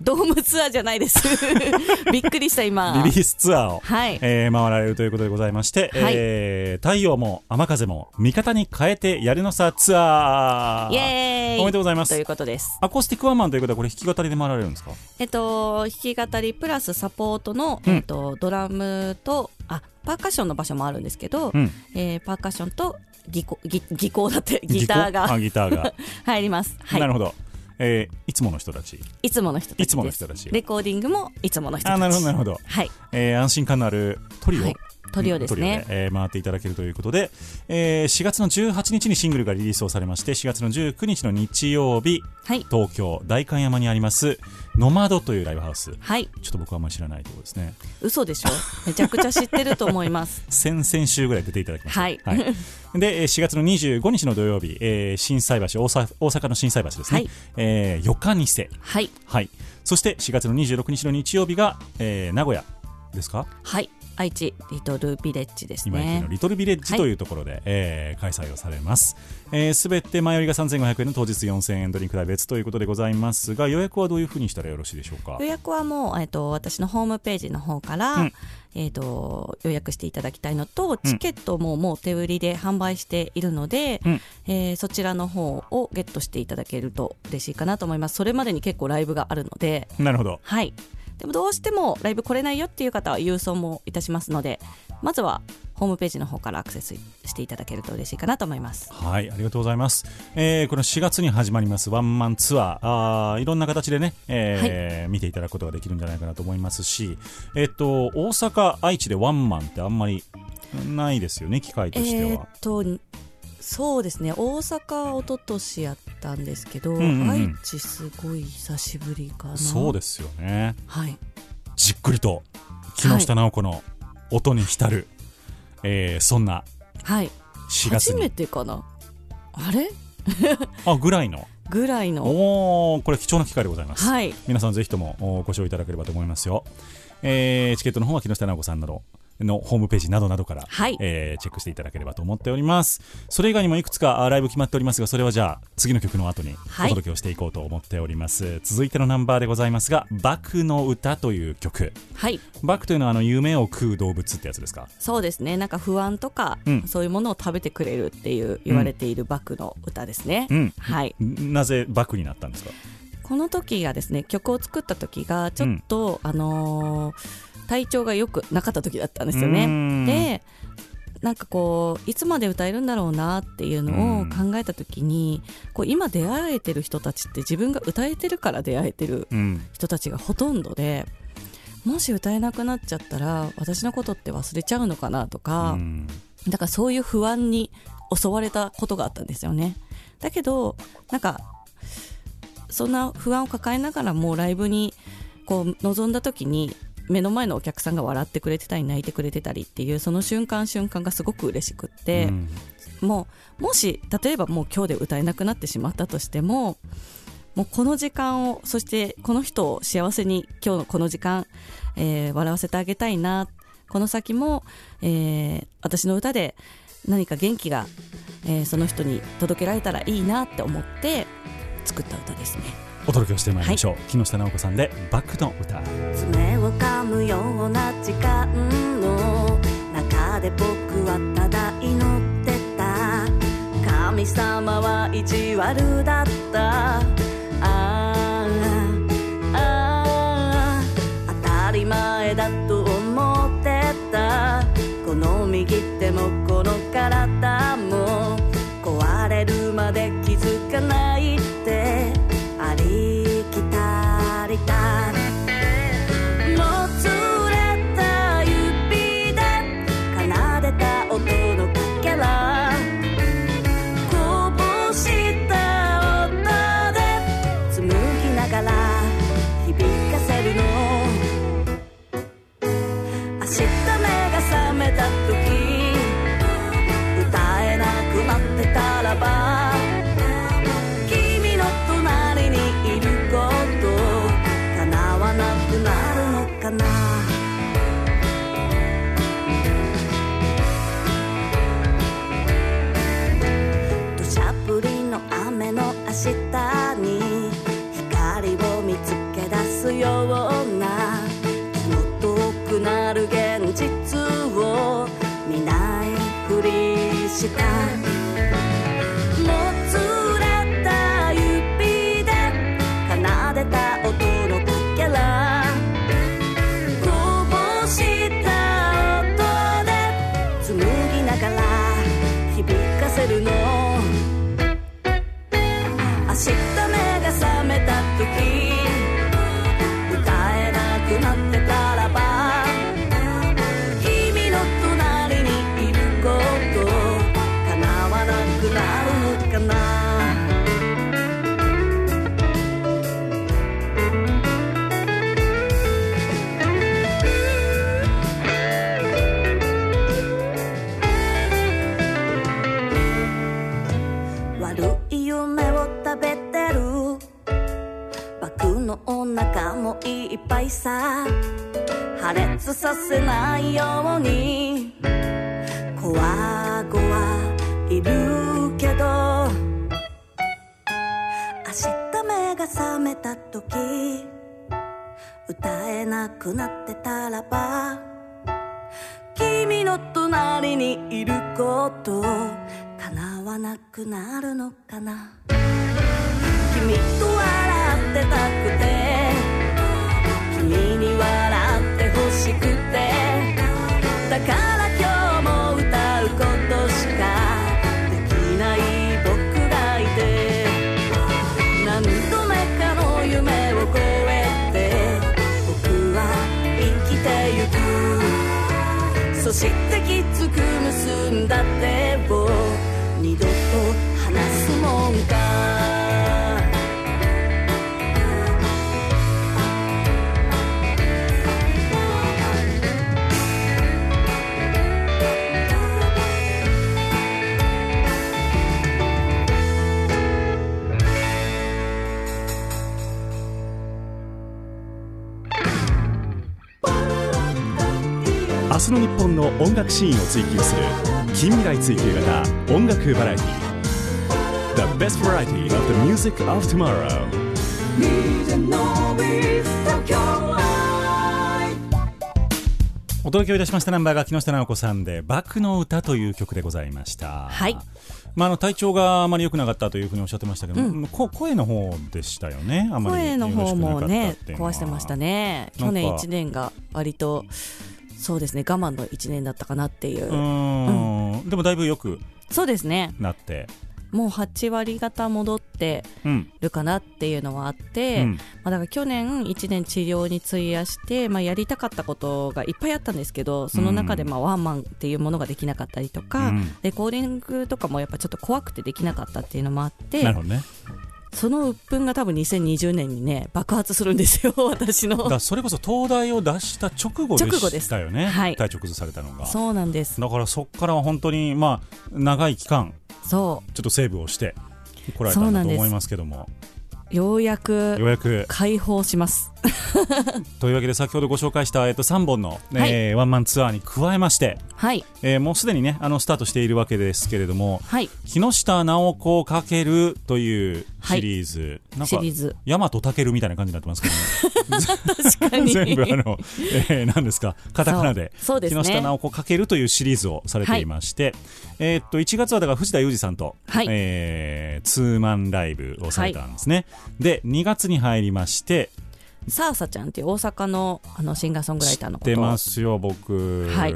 [0.00, 1.18] ドームツアーじゃないです。
[2.12, 3.02] びっくりした今。
[3.04, 4.18] リリースツアーを、はい。
[4.22, 6.12] えー回られるということでございまして、はい。
[6.16, 10.94] えー太陽も雨風も味方に変えてやるのさツアー。
[10.94, 11.60] イエーイ。
[11.60, 12.10] おめでとうございます。
[12.10, 12.78] ということです。
[12.80, 14.92] アコースティックワンマンということはこれ弾き語りで回られるんですか？
[15.18, 17.94] えっと弾き語りプラスサポートの、うん。
[17.94, 21.70] えっとドラムとあパーカッションの場所もあるんですけど、うん。
[21.94, 22.96] えーパーカッションと
[23.30, 23.44] 技
[24.10, 25.92] 巧だってギターあがギターが、
[26.24, 27.34] 入ります、はい、なるほど、
[27.78, 29.00] えーいつもの人たち。
[29.22, 29.86] いつもの人たちです。
[29.86, 30.50] いつもの人たち。
[30.50, 31.94] レコーディングもいつもの人たち。
[31.94, 32.90] あなるほどなるほど、はい。
[33.12, 34.74] えー安心感のあるトリオ、はい
[35.12, 35.84] トリオですね。
[35.88, 37.30] えー回っていただけるということで、
[37.68, 42.66] えー4月の18日にシングルがリリースをされまして4月の19日の日曜日はい。
[42.70, 44.38] 東京代官山にあります
[44.76, 45.92] ノマドというライブハウス。
[45.98, 46.28] はい。
[46.42, 47.74] ちょっと僕はあんまり知らないところですね。
[48.00, 48.48] 嘘でしょ？
[48.86, 50.42] めちゃくちゃ知ってると思います。
[50.50, 52.00] 先々週ぐらい出ていただきました。
[52.00, 52.18] はい。
[52.94, 57.30] でえー4月の25日の土曜日、えー心斎橋大阪の心斎橋ですね、はい。
[57.56, 58.70] えー、四日にせ。
[58.80, 59.10] はい。
[59.26, 59.50] はい。
[59.84, 62.64] そして4月の26日の日曜日が、えー名古屋
[63.14, 63.46] ですか？
[63.62, 63.90] はい
[64.20, 66.98] 愛知リトルビレッジです今池ねのリトルビレッジはい。
[67.00, 69.10] というところで、えー開催をされます。
[69.10, 69.16] す
[69.50, 75.36] べ、えー全て前よりが3500円の当日4000円ドリンク代別ということでございますが予約はどういうふうにしたらよろしいでしょうか？
[75.38, 78.32] 予約はもう、えっと、私のホームページの方から、うん。
[78.74, 84.20] えっと、予約していただきたいのと、チケットももう手売りで販売しているので、うん。
[84.46, 88.16] えーそちらの方をゲットしていただけると嬉しいかなと思います。
[88.16, 90.40] それまでに結構ライブがあるので、なるほど。
[90.42, 90.74] はい。
[91.18, 94.60] でもどうしてもライブ来れないよっていう方は郵送もいたしますので、
[95.02, 95.42] まずは
[95.74, 98.92] ホームページの方からアクセスしていただけると嬉しいかなと思います。
[98.92, 100.04] はい、ありがとうございます。
[100.34, 107.18] えーこの4月に始まりますワンマンツアー、あーいろんな形でね、えー見ていただくことができるんじゃないかなと思いますし、
[107.54, 110.22] えっと、大阪、愛知でワンマンってあんまり
[110.94, 112.30] ないですよね、機会としては。
[112.30, 112.84] えーっと
[113.70, 114.32] そうですね。
[114.32, 117.30] 大阪一昨年やったんですけど、んうんうん。
[117.30, 119.56] 愛知すごい久しぶりかな。
[119.58, 120.74] そうですよね。
[120.86, 121.18] はい。
[121.76, 122.42] じっくりと
[122.96, 123.82] 木下直子の
[124.30, 125.06] 音に浸る、
[125.82, 126.64] えーそんな
[127.02, 127.30] はい。
[127.70, 128.82] 4月初めにてかな。
[129.52, 129.90] あれ？
[130.86, 131.46] あぐらいの。
[131.68, 132.24] ぐらいの。
[132.24, 134.34] おおこれ貴重な機会でございます、はい。
[134.46, 136.64] 皆さんぜひともおご視聴いただければと思いますよ、
[137.22, 139.02] えーチケットの方は木下直子さんなど
[139.40, 140.96] のホームページなどなどから、はい。
[141.00, 143.00] えーチェックしていただければと思っております。
[143.28, 146.88] それ以外にもいくつかあライブ決まっておりますがそれはじゃあ次の曲の後におはい。
[146.88, 151.92] 届けをしていこうと思っております、続いてのナンバーでございますが「バクの歌」という曲。
[152.14, 152.40] はい。
[152.62, 154.88] バクというのはあの夢を食う動物ってやつですか？
[154.98, 155.56] そうですね。
[155.56, 156.82] なんか不安とか、うん。
[156.88, 160.74] そういうものを食べてくれるっていう言われているバクの歌ですね、うん。
[160.78, 161.14] はい。
[161.20, 162.70] なぜバクになったんですか？
[163.22, 169.66] この時がですね曲を作った時がちょっと、あのー体調が良くなかった時だったんですよね。
[169.66, 170.06] ん。
[170.06, 170.42] で
[171.22, 181.06] なんかこういつまで歌えるんだろうなっていうのを考えた時にこう今出会えてる人たちって自分が歌えてるから出会えてるうん人たちがほとんどで
[181.84, 186.06] もし歌えなくなっちゃったら私のことって忘れちゃうのかなとか、うん。
[186.46, 187.70] だからそういう不安に
[188.14, 189.76] 襲われたことがあったんですよね。
[190.20, 190.76] だけど、
[191.10, 191.40] なんか、
[192.70, 194.92] そんな不安を抱えながらもライブに
[195.46, 196.76] こう臨んだ時に
[197.08, 202.48] 目の前のお客さんが笑ってくれてたり泣いてくれてたりっていうその瞬間瞬間がすごく嬉しくって、うん。
[203.00, 203.26] も
[203.60, 206.78] うもし例えばもう今日で歌えなくなってしまったとしても
[207.54, 211.46] もうこの時間をそしてこの人を幸せに今日のこの時間、
[211.96, 213.48] えー笑わせてあげたいな
[213.88, 214.64] この先も、
[215.02, 216.54] えー私の歌で
[217.06, 217.86] 何か元気が、
[218.46, 221.26] えーその人に届けられたらいいなって思って
[221.84, 225.80] 作った歌ですねお届けをしてまいりましょう、木下直子さんで「バクの歌」
[226.14, 228.46] 爪を噛むような時間
[229.00, 229.58] の
[229.94, 230.66] 中で僕
[231.06, 233.24] はただ祈ってた。
[233.90, 236.98] 神様は意地悪だった。
[237.00, 237.02] あ
[237.62, 238.46] あ
[239.54, 240.82] ああ
[241.42, 244.62] 当たり前だと思ってた。
[245.06, 248.36] この右手もこの体も
[248.82, 251.07] 壊れるまで気づかない
[439.60, 440.82] 音楽シーンを追求する
[441.34, 442.42] 近未来追求型
[442.72, 443.68] 音楽バラエティ
[444.76, 447.26] The best variety of the music of tomorrow.
[453.24, 457.48] お届けをいたしましたナンバーが木下直子さんで「バクの歌」という曲でございました。
[457.50, 457.76] はい。
[458.36, 465.72] まあ、あの体調があまり良くなかったというふうにおっしゃってましたけど、こ声の方でしたよね、あまり声の方もね壊してましたね。
[465.76, 467.44] 去年1年が割と
[468.18, 468.64] そうですね。
[468.68, 470.26] 我慢の1年だったかなっていう。
[470.26, 472.18] うーん、でもだいぶ良く
[472.50, 473.14] そうですね。
[473.18, 473.66] なって、
[474.10, 476.50] もう8割方戻ってうん。
[476.60, 478.32] るかなっていうのはあって、うん。
[478.32, 486.74] まあ、だから去年1年治療に費やして、まあ、やりたかったことがいっぱいあったんですけどその中でまあワンマンっていうものができなかったりとか、うん。
[486.82, 490.62] レコーディングとかもやっぱちょっと怖くてできなかったっていうのもあってなるほどね
[491.32, 495.28] その鬱憤が多分2020年にね爆発するんですよ 私の。
[495.28, 497.36] だそれこそ東大を出した直後
[497.70, 498.56] でしたよね、はい。
[498.56, 499.46] 体調崩されたのが。
[499.46, 500.20] そうなんです。
[500.20, 504.54] だからそこからは本当にまあ長い期間そちょっとセーブをして
[505.16, 506.48] 来られたんだと思いますけども。
[506.48, 508.44] うようやくようやく。
[508.48, 509.50] 解放します
[510.60, 515.04] というわけで先ほどご紹介した、えっと、3本の、えーワンマンツアーに加えまして、はい。
[515.22, 518.08] えーもうすでにねあのスタートしているわけですけれどもはい。
[518.26, 522.56] 木下直子×というシリーズ、なんかシリーズ。
[522.66, 524.86] 大和健みたいな感じになってますけどね。
[525.38, 525.72] 確かに。
[525.72, 526.38] 全部あの、
[526.90, 527.56] えー、何ですか？
[527.72, 528.32] カタカナで。
[528.40, 528.60] そう。
[528.60, 528.82] ですね。
[528.82, 531.34] 木下直子×というシリーズをされていまして、
[531.78, 533.86] えーっと1月はだから藤田裕二さんと、はい。
[533.88, 536.84] えーツーマンライブをされたんですね、
[537.18, 538.90] で2月に入りまして
[539.50, 543.94] サーサちゃんっていう大阪のあのシンガーソングライターのこと知ってますよ僕、はい。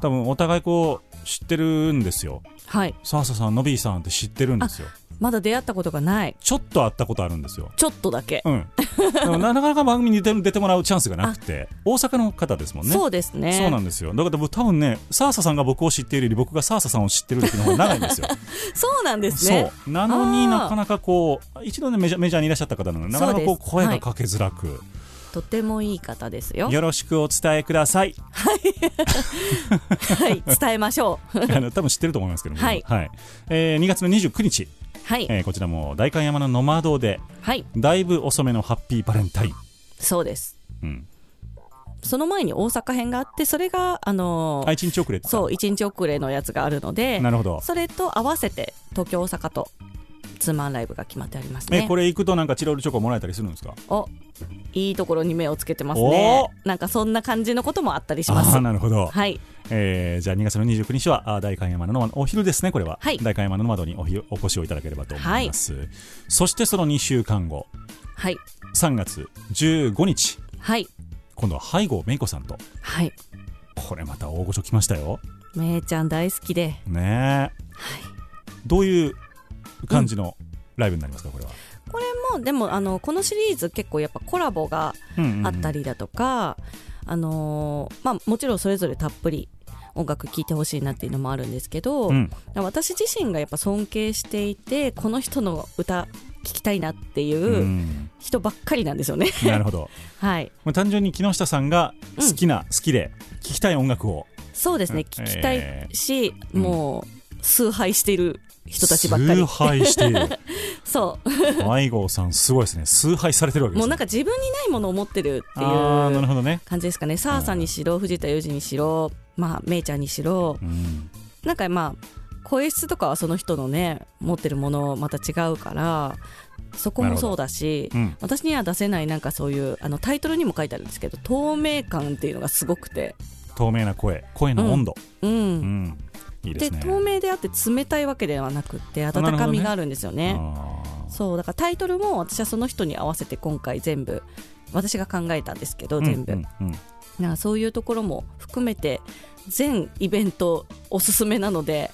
[0.00, 2.42] 多分お互いこう知ってるんですよ。
[2.66, 2.94] はい。
[3.02, 6.36] サーサさんノビーさんって知ってるんですよまだ出会ったことがない。
[6.40, 7.70] ちょっと会ったことあるんですよ。
[7.76, 8.66] ちょっとだけ、うん、
[9.12, 12.92] でもな なかなか番組に出出てもらうチャンスがなくて大阪の方ですもんね。
[12.92, 13.52] そうですね。
[13.52, 14.12] そうなんですよ。
[14.14, 18.28] だから僕多分ねサーサさんが僕を知っているより僕がサーサさんを知ってるっていうのが長いんですよ。
[18.74, 19.72] そうなんですね。
[19.84, 19.92] そう。
[19.92, 24.80] なのになかなかこう一度ねメジャーメジャーにいらっしゃった方なのでなかなかこう声がかけづらく、
[25.36, 26.70] とてもいい方ですよ。
[26.70, 28.14] よろしくお伝えください。
[28.30, 28.54] は
[30.30, 30.42] い。
[30.58, 31.38] 伝えましょう。
[31.38, 32.82] あの多分知ってると思いますけども、はい。
[33.50, 34.66] えー2月の29日、
[35.06, 37.64] はい、えーこちらも代官山のノマドではい。
[37.76, 39.52] だいぶ遅めのハッピーバレンタイン、
[40.00, 40.56] そうです。
[40.82, 41.06] うん、
[42.02, 47.60] その前に大阪編があってそれがあのーあ1日遅れそう1日遅れのやつがあるのでなるほど。
[47.60, 49.68] それと合わせて東京大阪と
[50.40, 51.84] ツーマンライブが決まってありますね。
[51.84, 53.74] えこれ行くとなんかチロルチョコもらえたりするんですか？
[53.88, 54.08] お
[54.72, 56.50] いいところに目をつけてますね。
[56.64, 58.60] なんかそんな感じのこともあったりします。
[58.60, 62.72] なるほど、はいえーじゃあ2月の29日は代官山のお昼ですね。
[62.72, 63.18] これは、はい。
[63.18, 65.88] 代官山の窓におひお越しをいただければと思います、
[66.28, 67.66] そしてその2週間後
[68.16, 68.36] はい。
[68.74, 70.38] 3月15日。
[70.58, 70.86] はい。
[71.34, 72.56] 今度は背後めいこさんと。
[72.80, 73.12] はい。
[73.74, 75.20] これまた大御所来ましたよ。
[75.54, 76.76] めいちゃん大好きで。
[76.86, 77.62] ねえ、
[78.66, 79.14] どういう
[79.88, 80.36] 感じの
[80.76, 81.50] ライブになりますかこれは、
[81.90, 82.04] これ
[82.38, 85.46] もでもあのこのシリーズ結構やっぱコラボがうんうんうん。
[85.46, 86.56] あったりだとか、
[87.04, 89.48] あのーまあ、もちろんそれぞれたっぷり
[89.96, 92.30] 音楽聴いてほしいなっていうのもあるんですけど、うん。
[92.54, 96.06] 私自身がやっぱ尊敬していてこの人の歌
[96.44, 98.10] 聴きたいなってういうん。
[98.20, 99.30] 人ばっかりなんですよね。
[99.44, 99.90] なるほど。
[100.20, 100.52] はい。
[100.64, 104.26] まあ単純に木下さんが好きな、好きで聴きたい音楽を。
[104.52, 105.00] そうですね。
[105.00, 109.40] うん聴きたえいし、うんもう崇拝している人たちばっかり。
[109.40, 110.28] 崇拝している。
[110.84, 111.30] そう。
[111.30, 112.86] 西郷さんすごいですね。
[112.86, 117.16] 崇拝されてるわけです、ね、もうなんか自分にないものを持ってるっていう感じですかね。
[117.16, 121.10] 澤さんにしろ藤田裕二にしろまあめいちゃんにしろうん、
[121.44, 126.16] なんかまあ声質とかはその人のね持ってるものまた違うから
[126.76, 133.14] そこもそうだしうん私には出せないなんかそういうあのタイトルにも書いてあるんですけど透明感っていうのがすごくて。
[133.56, 134.22] 透明な声。
[134.34, 135.98] 声の温度、うん、うん。
[136.44, 136.78] いいでね。
[136.80, 140.36] 透明であって冷たいわけではなくって温かみがあるんですよね。
[140.38, 141.10] あー。
[141.10, 144.22] そうだからタイトルも私はその人に合わせて今回全部
[144.72, 146.78] 私が考えたんですけど全部、うんうんうん
[147.18, 149.00] なんかそういうところも含めて
[149.48, 151.90] 全イベントおすすめなので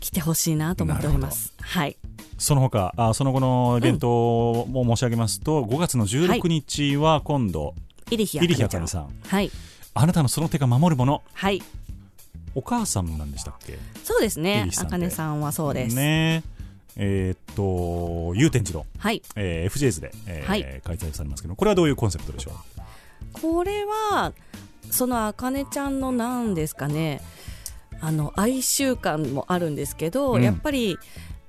[0.00, 1.52] 来てほしいなと思っております。
[1.60, 1.96] はい。
[2.38, 7.74] その他あその後のイベントも申し上げますと、5月の16日は今度、
[8.10, 9.08] イリヒイリヒアカネさん。
[9.26, 9.50] はい。
[9.94, 11.22] あなたのその手が守るもの。
[11.32, 11.60] はい。
[12.54, 13.76] お母さんなんでしたっけ？
[14.04, 16.44] そうですイねあかねさんはそうです、ね。
[16.96, 19.22] えーっと祐天寺の、はい。
[19.34, 20.80] えー、FJs で、えーはい。
[20.84, 22.52] 開催されますけどこれはどういうコンセプトでしょ
[23.40, 24.32] これは
[24.90, 27.20] そのあかねちゃんのなんですかね。
[28.00, 30.42] あの哀愁感もあるんですけど、うん。
[30.42, 30.98] やっぱり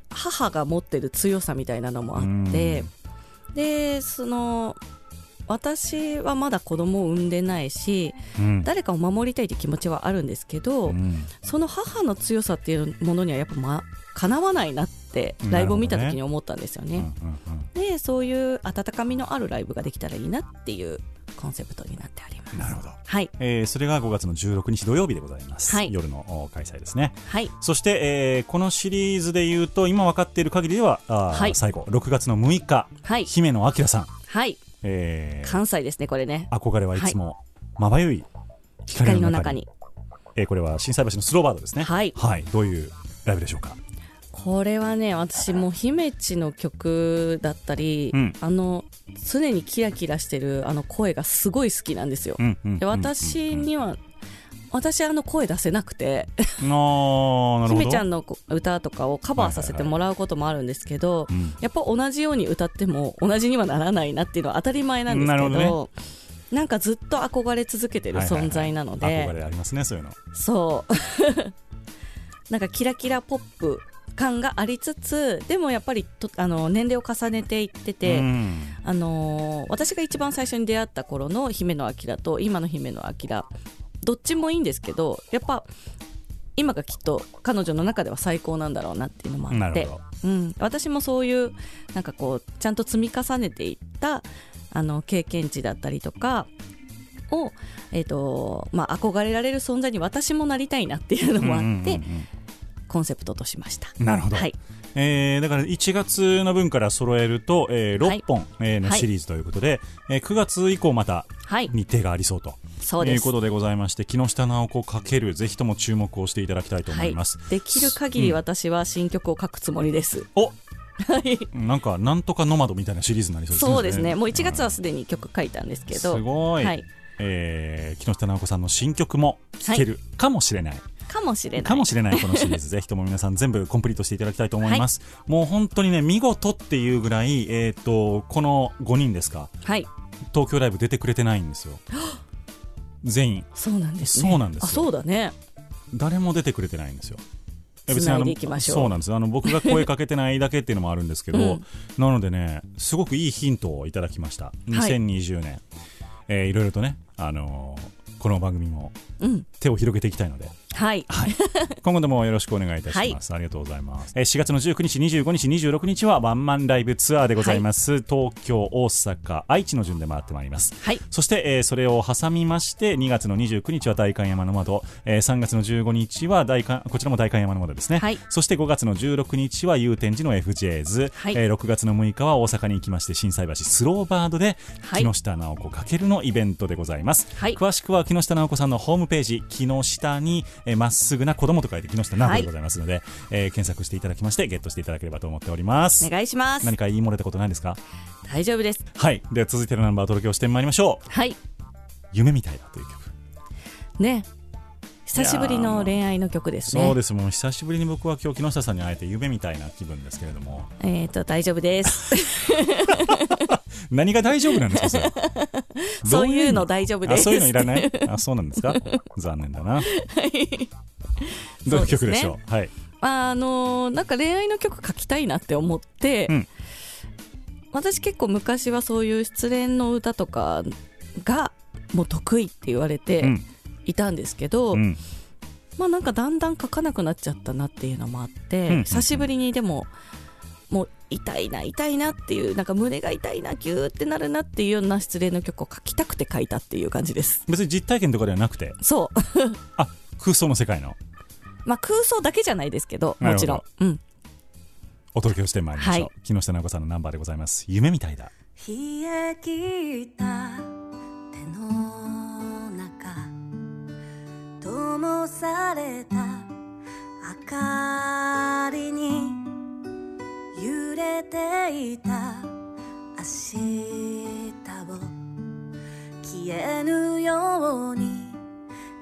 [0.09, 2.83] 母が持ってる強さみたいなのもあって、
[3.53, 4.75] でその
[5.47, 8.63] 私はまだ子供を産んでないしう、うん。
[8.63, 11.23] 誰かを守りたいという気持ちはあるんですけど、うん。
[11.43, 15.51] その母の強さっていうものにはやっぱ、ま、かなわないなってなるほどね。
[15.51, 16.97] ライブを見た時に思ったんですよね。
[16.97, 17.39] うんうん
[17.75, 17.89] うん。
[17.89, 20.99] でそういう温かみのあるライブができたらいいなっていう
[21.37, 22.57] コンセプトになってあります。
[22.57, 23.29] なるほど、はい。
[23.39, 25.93] えーそれが5月の16日土曜日でございます、はい。
[25.93, 27.13] 夜のお開催ですね。
[27.27, 27.49] はい。
[27.61, 27.99] そして、
[28.37, 31.55] えーこのシリーズでいうと今分かっている限りではあー、はい。
[31.55, 33.25] 最後6月の6日はい。
[33.25, 34.57] 姫野明さん、はい。
[34.83, 36.47] えー関西ですねこれね。
[36.51, 37.37] 憧れはいつも
[37.77, 38.23] まばゆい
[38.85, 39.61] 光光の中に。
[39.61, 39.79] の中に。
[40.35, 41.83] えーこれは心斎橋のスローバードですね。
[41.83, 42.13] はい。
[42.51, 42.89] どういう
[43.25, 43.75] ライブでしょうか？
[44.43, 48.33] これはね私もう姫地の曲だったり、うん。
[48.41, 48.85] あの
[49.31, 53.97] 常にキラキラしてるあの声がすごい好きなんですよ、うんうんで私には
[54.71, 56.27] 私あの声出せなくて。
[56.59, 61.55] 姫ちゃんの歌とかをカバーさせてもらうこともあるんですけど、うん。
[61.59, 65.89] やっぱ同じように歌っても同じにはならないなっていうのは当たり前なんですけどなるほ
[66.51, 69.15] なんかずっと憧れ続けてる存在なので、はい。
[69.15, 70.11] はいはい憧れありますねそういうの。
[70.35, 70.93] そう。
[72.51, 73.79] なんかキラキラポップ
[74.15, 78.53] 感がありつつでもやっぱりとあの年齢を重ねていってて、うん。
[78.83, 83.43] あのー私が一番最初に出会った頃の姫野明と今の姫野明
[84.03, 85.63] どっちもいいんですけどやっぱ
[86.55, 89.87] 今がきっと彼女の中では最高なんだろうなっていうのもあって
[90.21, 91.53] うん、私もそういう
[91.93, 94.21] なんかこうちゃんと積み重ねていった
[94.71, 96.45] あの経験値だったりとか
[97.31, 97.53] を、
[97.93, 102.27] えーとまあ、憧れられる存在に私もなりたいなっていうのもあって、うんうんうんうん
[102.89, 103.87] コンセプトとしました。
[104.03, 104.53] なるほど、はい、
[104.95, 108.19] えーだから1月の分から揃えると、えーはい。
[108.19, 108.99] 6本、えーのはい。
[108.99, 109.79] シリーズということで、
[110.09, 112.55] えー9月以降またはい、日程がありそうと。
[112.81, 113.15] そうです。
[113.15, 120.25] いうことでございまして木下直子かけるぜひとも注目をしていただきたいと思います、できる限り私は新曲を書くつもりです。
[120.35, 120.51] お！
[121.07, 121.39] はい。
[121.53, 123.73] なんかなんとかノマドみたいなシリーズになりそうですね。
[123.73, 126.83] そうですね、もう1月ははすでに曲書いたんですけど、すごい、はい、
[127.19, 131.63] えー木下直子さんの新曲も聴けるかもしれない、かもしれない。
[131.63, 132.69] かもしれないこのシリーズ。
[132.69, 139.49] ぜひとも皆さん全部コンプリートしていただきたいと思います、もう本当にね見事っていうぐらい、えー、とこの5人ですか。
[139.63, 139.85] はい、
[140.33, 141.79] 東京ライブ出てくれてないんですよ。
[143.03, 143.45] 全員。
[143.55, 144.29] そうなんですね。
[144.29, 144.67] そうなんですよ。
[144.67, 145.33] あ、そうだね。
[145.93, 147.17] 誰も出てくれてないんですよ。
[147.87, 148.75] や繋いでいきましょう。
[148.75, 149.13] そうなんです。
[149.13, 151.65] あの僕が声かけてないだけっていうのもあるんですけど、 うん。
[151.97, 154.53] なのでねすごくいいヒントをいただきました。
[154.67, 155.61] 2020年、
[156.27, 158.91] えーいろいろとね、あのーこの番組も
[159.21, 160.49] うん、手を広げていきたいので、
[160.79, 161.05] はい。
[161.09, 161.35] はい、
[161.83, 170.73] 今後ともよろしくお願いいたします、ありがとうございます、えー4月の19日25日26日はワンマンライブツアーでございます、東京大阪愛知の順で回ってまいります。
[170.81, 170.99] はい。
[171.09, 178.17] そして、えーそれを挟みまして2月の29日は代官山の窓、えー3月の15日は代官こちらも代官山の窓ですね、はい。
[178.29, 181.33] そして5月の16日は祐天寺の FJs、はい。
[181.35, 185.03] えー6月の6日は大阪に行きまして心斎橋スローバードではい。
[185.03, 187.55] 木下直子かけるのイベントでございます、はい。
[187.55, 193.01] 詳しくは木下直子さんのホームページ木下にえーま、っすぐな子供と書いて木下直子でございますので、
[193.31, 196.05] えー検索していただきましてゲットしていただければと思っております。
[196.05, 196.65] お願いします。
[196.65, 197.75] 何か言い漏れたことないですか？
[198.31, 198.83] 大丈夫です。
[198.95, 199.21] はい。
[199.31, 201.09] では続いてのナンバーをお届けをしてまいりましょう。
[201.09, 201.35] はい。
[202.13, 202.99] 夢みたいだという曲。
[203.99, 204.23] ね。
[205.05, 206.83] 久しぶりの恋愛の曲ですね。
[206.85, 207.13] そうです。
[207.13, 210.67] もう久しぶりに僕は今日木下さんに会えて夢みたいな気分ですけれども。
[210.83, 212.13] えっ、と大丈夫です
[213.91, 215.03] 何が大丈夫なんですかそれ。
[216.05, 217.21] そういうのど大丈夫です。
[217.21, 217.91] あそういうのいらない？
[218.07, 218.73] あそうなんですか？
[219.17, 219.81] 残念だな。
[221.67, 222.51] どういう曲でしょう？
[222.51, 222.69] はい。
[223.01, 226.47] あのーなんか恋愛の曲書きたいなって思って、うん。
[227.71, 230.63] 私結構昔はそういう失恋の歌とか
[231.23, 231.51] が
[231.93, 233.43] もう得意って言われうてん。
[233.85, 234.97] いたんですけど、うん。
[235.77, 238.83] まあなんかだんだん書かなくなっちゃったなっていうのもあって、うんうん。
[238.83, 239.87] 久しぶりにでも
[240.69, 247.43] もう痛いな痛いなっていうなんか胸が痛いなギューってなるなっていうような失恋の曲を書きたくて書いたっていう感じです。
[247.47, 248.73] 別に実体験とかではなくて？
[248.81, 249.07] そう。
[249.77, 249.87] あ
[250.19, 250.95] 空想の世界の？
[251.65, 253.57] まあ空想だけじゃないですけどもちろん。
[253.79, 253.99] なうん。
[255.15, 256.11] お届けをしてまいりましょう、はい。
[256.23, 257.65] 木下直子さんのナンバーでございます。
[257.67, 258.31] 夢みたいだ。
[258.67, 258.73] 冷
[259.05, 260.51] え切った
[261.31, 263.15] 手の中
[264.61, 266.15] 灯された
[267.41, 269.38] 明かりに
[270.63, 272.09] 揺れていた。
[273.17, 273.59] 明日
[274.89, 274.99] を
[276.23, 278.29] 消えぬように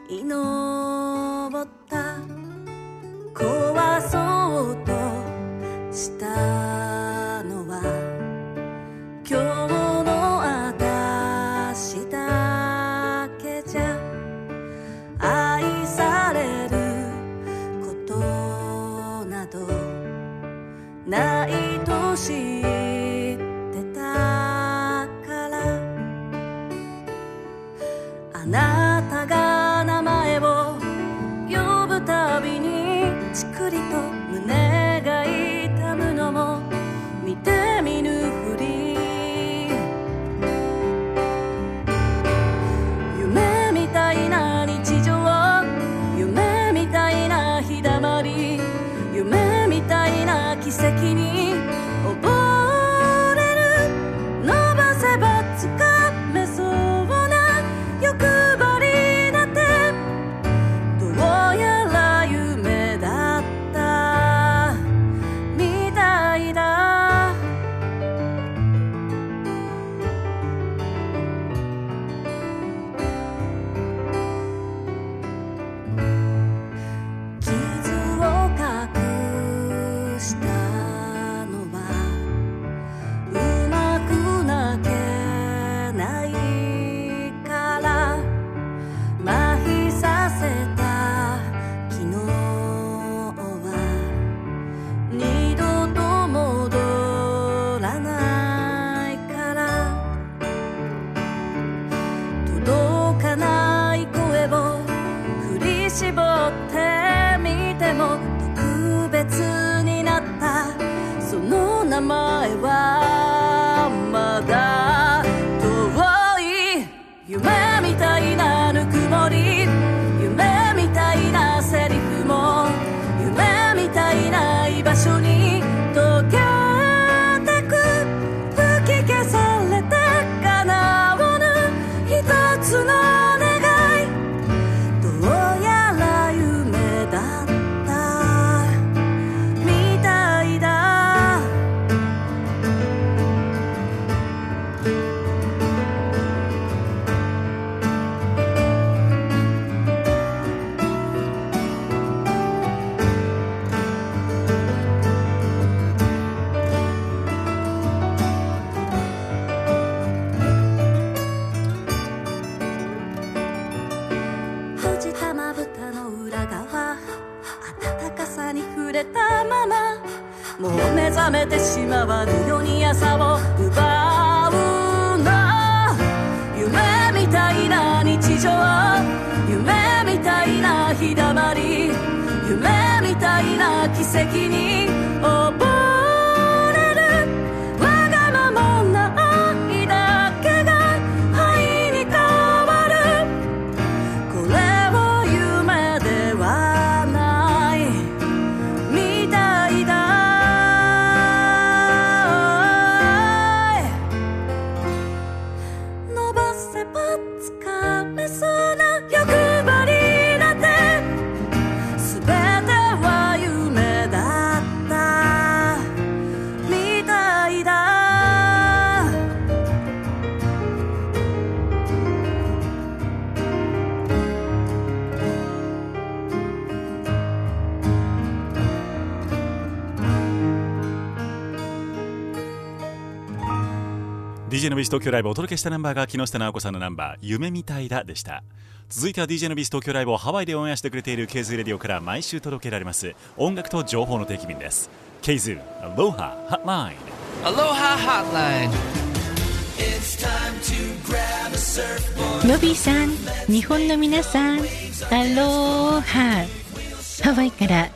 [0.10, 2.18] 祈った。
[3.34, 4.91] 壊そうと
[5.93, 7.82] したのは
[9.30, 9.87] 今日
[21.08, 23.38] ないと知っ
[23.72, 25.55] てたから。
[28.34, 30.78] あなたが名前を
[31.49, 34.16] 呼ぶたびにちくりと
[234.58, 238.41] DJ のビース東京ライブ」お届けしたナンバーが木下直子さんのナンバー「夢みたいだ」でした。
[238.89, 243.14] 続いては DJ のビース東京ライブをハワイでオンエアしてくれている KZOO Radio から毎週届けられます。
[243.36, 244.89] 音楽と情報の定期便です。
[245.22, 245.62] KZOO
[245.93, 246.97] アロハ Hotline.
[252.49, 253.12] Nobbyさん
[253.45, 256.47] 日本の皆さんアローハ
[257.24, 257.89] ハワイから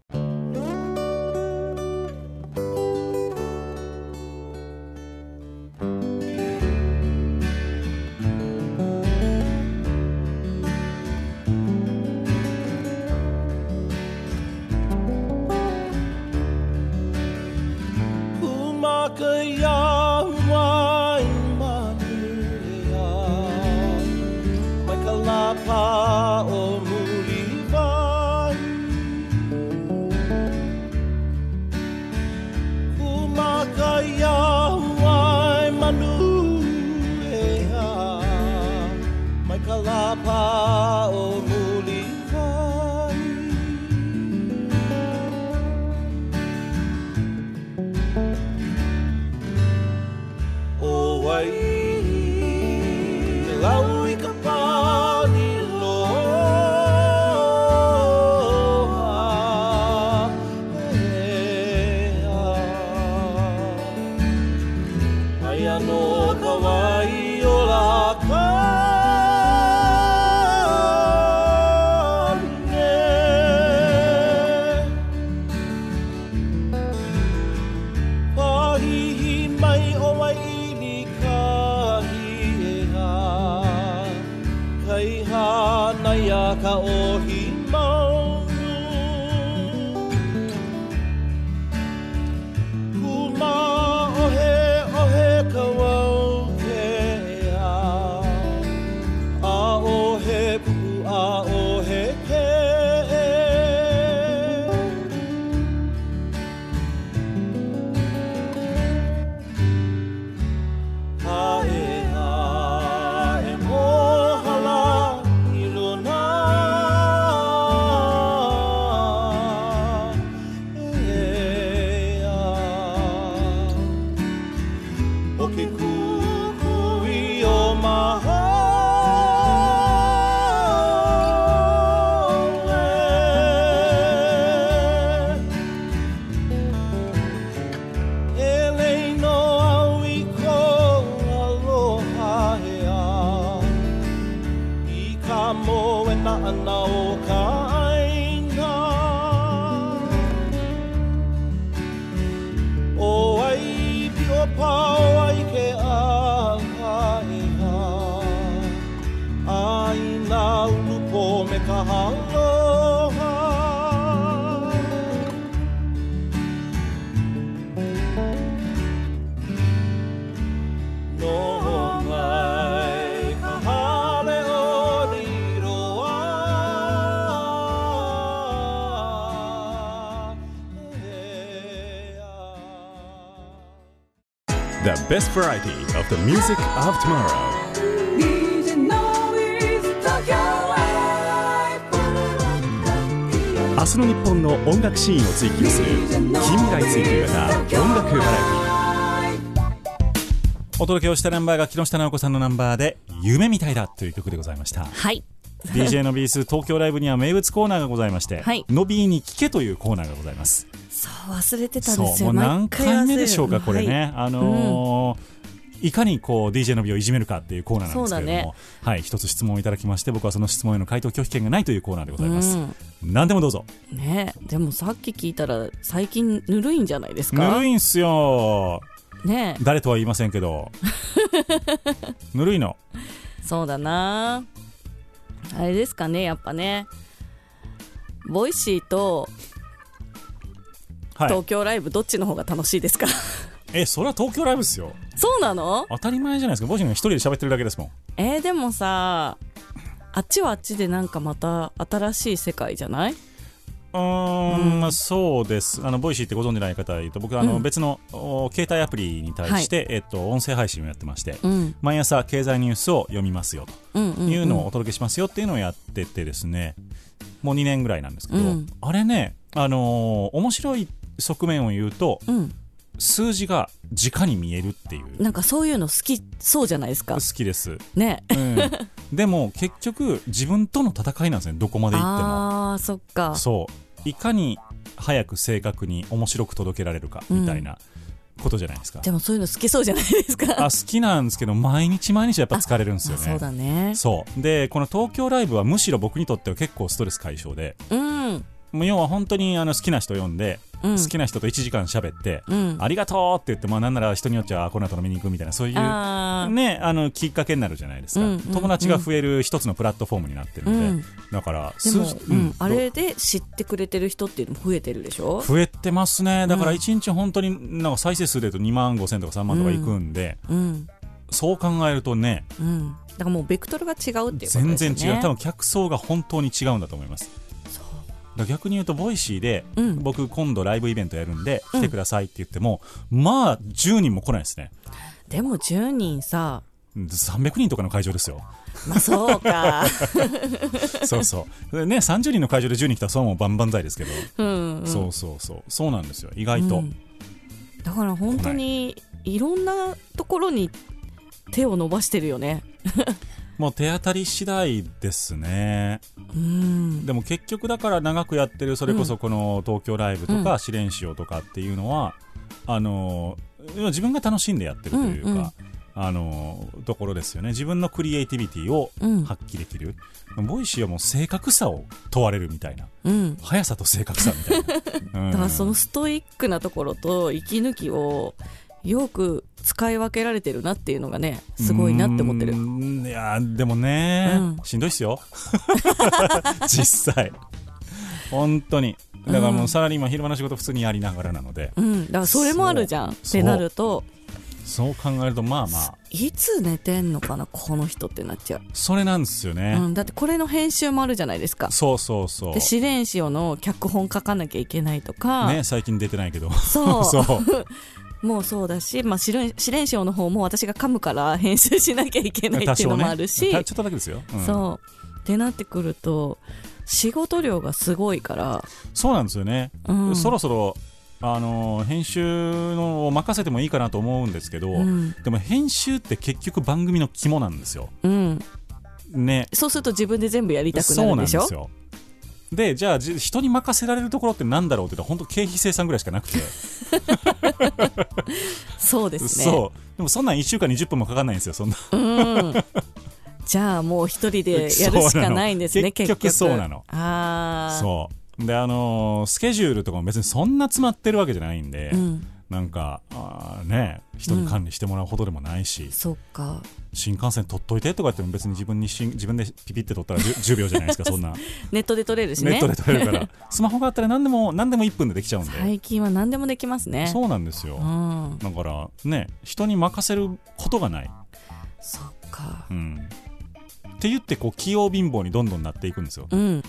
[185.18, 187.26] Best variety of the music of tomorrow.
[193.76, 198.30] 明日の日本の音楽シーンを追求する近未来追求型音楽バラ
[199.26, 200.82] エティ。
[200.82, 204.84] お届けをしたナンバーが木下直子さんのナンバーで「夢みたいだ」という曲でございました。
[204.84, 205.24] はい。
[205.66, 208.64] DJ のビース東京ライブには名物コーナーがございまして「はい。
[208.68, 210.68] のびーに聞け」というコーナーがございます
[210.98, 212.32] そう忘れてたんですよ。
[212.32, 215.38] もう何回目でしょうかこれね、あのー
[215.80, 222.58] いかにこう DJ の美をいじめるかっていうコーナーなんですけれども、はい一つ質問をいただきまして僕はその質問への回答拒否権がないというコーナーでございます、
[223.00, 223.64] 何でもどうぞ。
[223.92, 227.48] ねでもさっき聞いたら最近ぬるいんじゃないですか？
[227.48, 228.80] ぬるいんすよ。
[229.24, 229.56] ね。
[229.62, 230.72] 誰とは言いませんけど。
[232.34, 232.76] ぬるいの。
[233.44, 234.42] そうだな。
[235.56, 236.88] あれですかねやっぱね。
[238.28, 239.57] Voicy とはい
[241.26, 243.06] 東京ライブどっちの方が楽しいですか？
[243.74, 244.92] えそれは東京ライブですよ。
[245.16, 245.86] そうなの？
[245.90, 246.68] 当たり前じゃないですか。
[246.68, 247.90] ボシンが一人で喋ってるだけですもん。
[248.16, 249.36] えー、でもさ
[250.12, 253.12] あっちはあっちでなんかまた新しい世界じゃない？
[253.12, 255.80] うーん、まあ、そうです。
[255.82, 257.62] あの Voicy ってご存じない方と僕あの、うん。
[257.62, 261.74] 別のお携帯アプリに対して、えっと、音声配信をやってまして、うん。
[261.80, 266.74] 毎朝経済ニュースを読みますよというのをお届けしますよっていうのをやっててですね
[267.42, 268.66] もう2年ぐらいなんですけど、うん。
[268.82, 270.86] あれね、あのー面白い
[271.18, 272.54] 側面を言うとうん。
[273.00, 275.22] 数字が直に見えるっていう。
[275.22, 277.14] なんかそういうの好きそうじゃないですか。
[277.14, 278.24] 好きです、ね。
[278.30, 278.58] うん、
[279.12, 281.58] でも結局自分との戦いなんですね。
[281.58, 282.72] どこまで行っても。
[282.72, 283.36] あーそっか。
[283.36, 283.68] そ
[284.04, 284.08] う。
[284.08, 284.58] いかに
[284.96, 287.78] 早く正確に面白く届けられるかみたいな
[288.42, 290.64] ことじゃないですか、でもそういうの好きそうじゃないですか。
[290.64, 293.22] あ好きなんですけど毎日毎日やっぱ疲れるんですよね。
[293.26, 293.92] あそうだね。
[293.94, 294.40] そう。
[294.40, 297.76] でこの東京ライブはむしろ僕にとっては結構ストレス解消で。
[297.90, 300.96] うんもう要は本当にあの好きな人呼んで、うん。
[300.96, 302.76] 好きな人と1時間喋って、うん。
[302.78, 306.48] ありがとうって言って、まあ、なんなら人によっちゃこの後飲みに行くみたいなそういうね、あ
[306.92, 312.02] のきっかけになるじゃないですか、うんうん友達が増える一つのプラットフォームになってるので、うんだから数う
[312.34, 315.42] んあれで知ってくれてる人っていうのも増えてるでしょ？
[315.42, 316.46] 増えてますね。
[316.46, 316.76] だからうん。
[316.76, 320.88] 1日本当になんか再生数で言うと2万5千とか3万とかいくんで、うん。
[321.30, 322.96] そう考えるとねうん。
[323.18, 324.76] だからもうベクトルが違うっていうことですよね。
[324.76, 325.20] 全然違う。
[325.20, 327.30] 多分客層が本当に違うんだと思います
[328.44, 330.02] 逆に言うと Voicy で、うん。
[330.02, 331.80] 僕今度ライブイベントやるんでうん。
[331.80, 332.80] 来てくださいって言っても、
[333.10, 334.70] まあ10人も来ないですね。
[335.28, 336.62] でも10人さ
[336.96, 338.42] 300人とかの会場ですよ。
[338.88, 339.84] まあそうか。
[341.04, 341.76] そうそう。
[341.76, 345.62] でね30人の会場で10人来たらそれはもう万々歳ですけど、うん、うん、そうそうそう。
[345.68, 346.30] そうなんですよ。
[346.34, 346.96] 意外と、うん。
[347.82, 350.70] だから本当にいろんなところに
[351.52, 352.62] 手を伸ばしてるよね
[353.58, 356.00] もう手当たり次第ですね。
[356.34, 357.04] うん。
[357.06, 362.14] でも結局だから長くやってるそれこそこの東京ライブとか試練しようとかっていうのは、
[362.66, 363.36] あの
[363.74, 365.52] 自分が楽しんでやってるというか、うんうん。
[366.00, 367.48] あのところですよね。
[367.48, 369.24] 自分のクリエイティビティをうん。
[369.24, 369.96] 発揮できる、
[370.36, 372.86] Voicy はもう正確さを問われるみたいな。
[373.02, 373.36] うん。
[373.42, 374.62] 速さと正確さみたい
[375.12, 375.30] な、 うん。
[375.32, 378.36] だからそのストイックなところと息抜きを
[378.84, 382.52] よく使い分けられてるなっていうのがねすごいなって思ってる。
[382.52, 382.56] い
[383.10, 384.60] やーでもね、うん。
[384.64, 385.20] しんどいっすよ。
[386.68, 387.32] 実際。
[388.30, 388.96] 本当に。
[389.26, 393.10] だからもうサラリーマン昼間の仕事普通にやりながらなので、うん、だからそれもあるじゃん。
[393.10, 394.04] ってなると。
[394.64, 395.94] そう考えるとまあまあ。
[396.10, 401.70] いつ寝てんのかなこの人ってなっちゃう、それなんですよね、うん、だってこれの編集もあるじゃないですか。
[401.70, 402.54] そうそうそう。
[402.54, 406.50] で試練潮の脚本書かなきゃいけないとか、ね最近出てないけど。
[406.50, 407.04] そう。
[407.08, 407.24] そう
[408.22, 413.64] もうそうだし、まあ、試練試練賞の方も私が噛むから編集しなきゃいけないっていうのもあるし、ね。
[413.64, 414.44] ちょっとだけですよ、うん。
[414.44, 415.18] そう。
[415.20, 416.38] ってなってくると
[416.86, 418.64] 仕事量がすごいから、
[418.94, 420.16] そうなんですよね、うん。
[420.16, 420.74] そろそろ
[421.20, 422.22] あのー編集
[422.74, 425.12] のを任せてもいいかなと思うんですけど、うん。
[425.22, 427.88] でも編集って結局番組の肝なんですよ。
[428.02, 428.42] うん、
[429.10, 429.48] ね。
[429.52, 431.40] そうすると自分で全部やりたくなそうるでしょ？
[431.40, 431.70] なんですよ
[432.52, 436.38] でじゃあじ人に任せられるところってなんだろうって言ったら本当経費生産ぐらいしかなくて、
[438.78, 439.44] そうですね。
[439.44, 439.96] そう。
[439.98, 441.76] でもそんなん1週間に10分もかかんないんですよそんな。
[441.92, 442.54] うん。
[443.44, 446.30] じゃあもう一人でやるしかないんですね結局。
[446.30, 446.84] そうなの。
[446.88, 448.46] ああそう。
[448.46, 452.26] であのースケジュールとかも別にそんな詰まってるわけじゃないんで、うん。
[452.48, 456.62] なんかあーね人に管理してもらうほどでもないし、そっか
[456.92, 461.34] 新幹線取っといてとか言っても別に自分にしん自分でピピって取ったら 10, 10秒じゃないですか そんな。
[461.70, 462.52] ネットで取れるしね。
[462.52, 463.28] ネットで取れるから。
[463.50, 467.08] スマホがあったら何でも何でも1分でできちゃうんで、最近は何でもできますね。
[467.08, 468.38] そうなんですよ、うん。
[468.38, 471.10] だからね人に任せることがない、
[471.80, 472.66] そっか。
[472.70, 473.08] うん、
[473.96, 476.62] って言ってこう器用貧乏にどんどんなっていくんですよ、うん。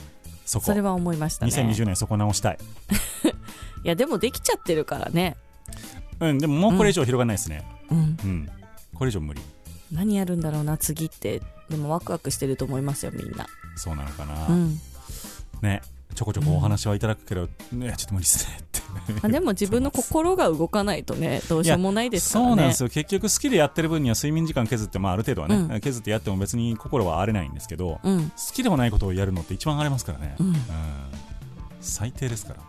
[0.46, 0.66] そこ。
[0.66, 1.52] それは思いましたね。
[1.52, 2.58] 2020年そこ直したい、
[3.84, 5.38] いやでもできちゃってるからね。
[6.20, 8.18] うん、でももうこれ以上広がらないですね、うん。
[8.24, 8.50] うん。
[8.94, 9.42] これ以上無理
[9.92, 11.42] 何やるんだろうな次って。
[11.70, 13.46] でもワクワクしてると思いますよみんな。
[13.76, 14.80] そうなのかな、うん。
[15.62, 15.82] ね
[16.16, 18.80] ちょこちょこお話はいただくけど、ねちょっと無理っすねって。
[19.22, 22.50] あでも自分の心が動かないとねどうしようもないですからね。
[22.50, 22.90] そうなんですよ。
[22.90, 25.80] 結局好きでやってる分には睡眠時間削って、まあ、ある程度はね、うん。
[25.80, 28.32] 削ってやっても別に心は荒れないんですけど、好うん。
[28.54, 30.56] きでもないことをやるのって一番荒れますからね、うん。
[31.82, 32.60] 最低ですから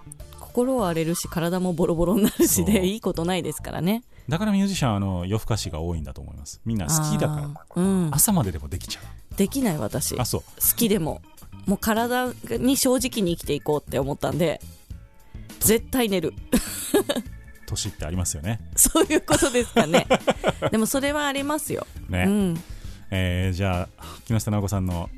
[0.50, 4.02] 心は荒れるし体もボロボロになるしでいいことないですからね。
[4.28, 6.60] だからミュージシャンはあの夜更かしが多いんだと思います。
[6.64, 8.10] みんな好きだからうん。
[8.12, 9.36] 朝まででもできちゃう。
[9.36, 10.16] できない私。
[10.16, 10.76] 好あそう。
[10.76, 11.22] きでも。
[11.66, 14.60] もう体に正直に生きていこうって思ったんで
[15.60, 16.34] 絶対寝る。
[17.66, 18.60] 年ってありますよね。
[18.76, 20.06] そういうことですかね。
[20.70, 22.62] でもそれはありますよ、ね、うん。
[23.10, 25.08] えーじゃあ木下直子さんの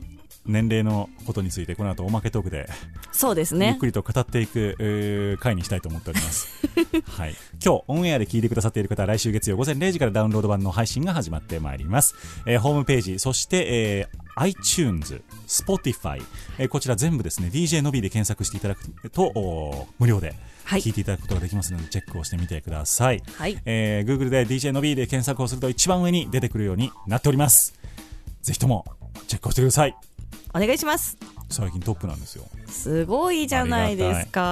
[0.45, 2.69] 年齢のことについてこの後おまけトークで
[3.13, 3.67] そうですね。
[3.69, 6.67] ゆっくりと語っていく、えー回にしたいと思っております、
[7.07, 7.35] はい、
[7.65, 12.15] 今日オンエアで聞いてくださっている方は来週月曜午前0時からダウンロード版の配信が始まってまいります、
[12.47, 16.23] えーホームページそして、えー iTunes、Spotify、
[16.59, 20.35] えーこちら全部ですね DJ のびで検索していただくと無料で
[20.65, 20.81] はい。
[20.81, 23.59] 聞いていただくことができますので、チェックをしてみてください、はい。
[23.65, 27.75] えー Google で DJ のびで検索をすると一番上に出てくるようになっております。
[28.43, 28.85] ぜひとも
[29.27, 29.97] チェックをしてください
[30.55, 31.17] お願いします。
[31.49, 32.45] 最近トップなんですよ。
[32.67, 34.43] すごいじゃないですありか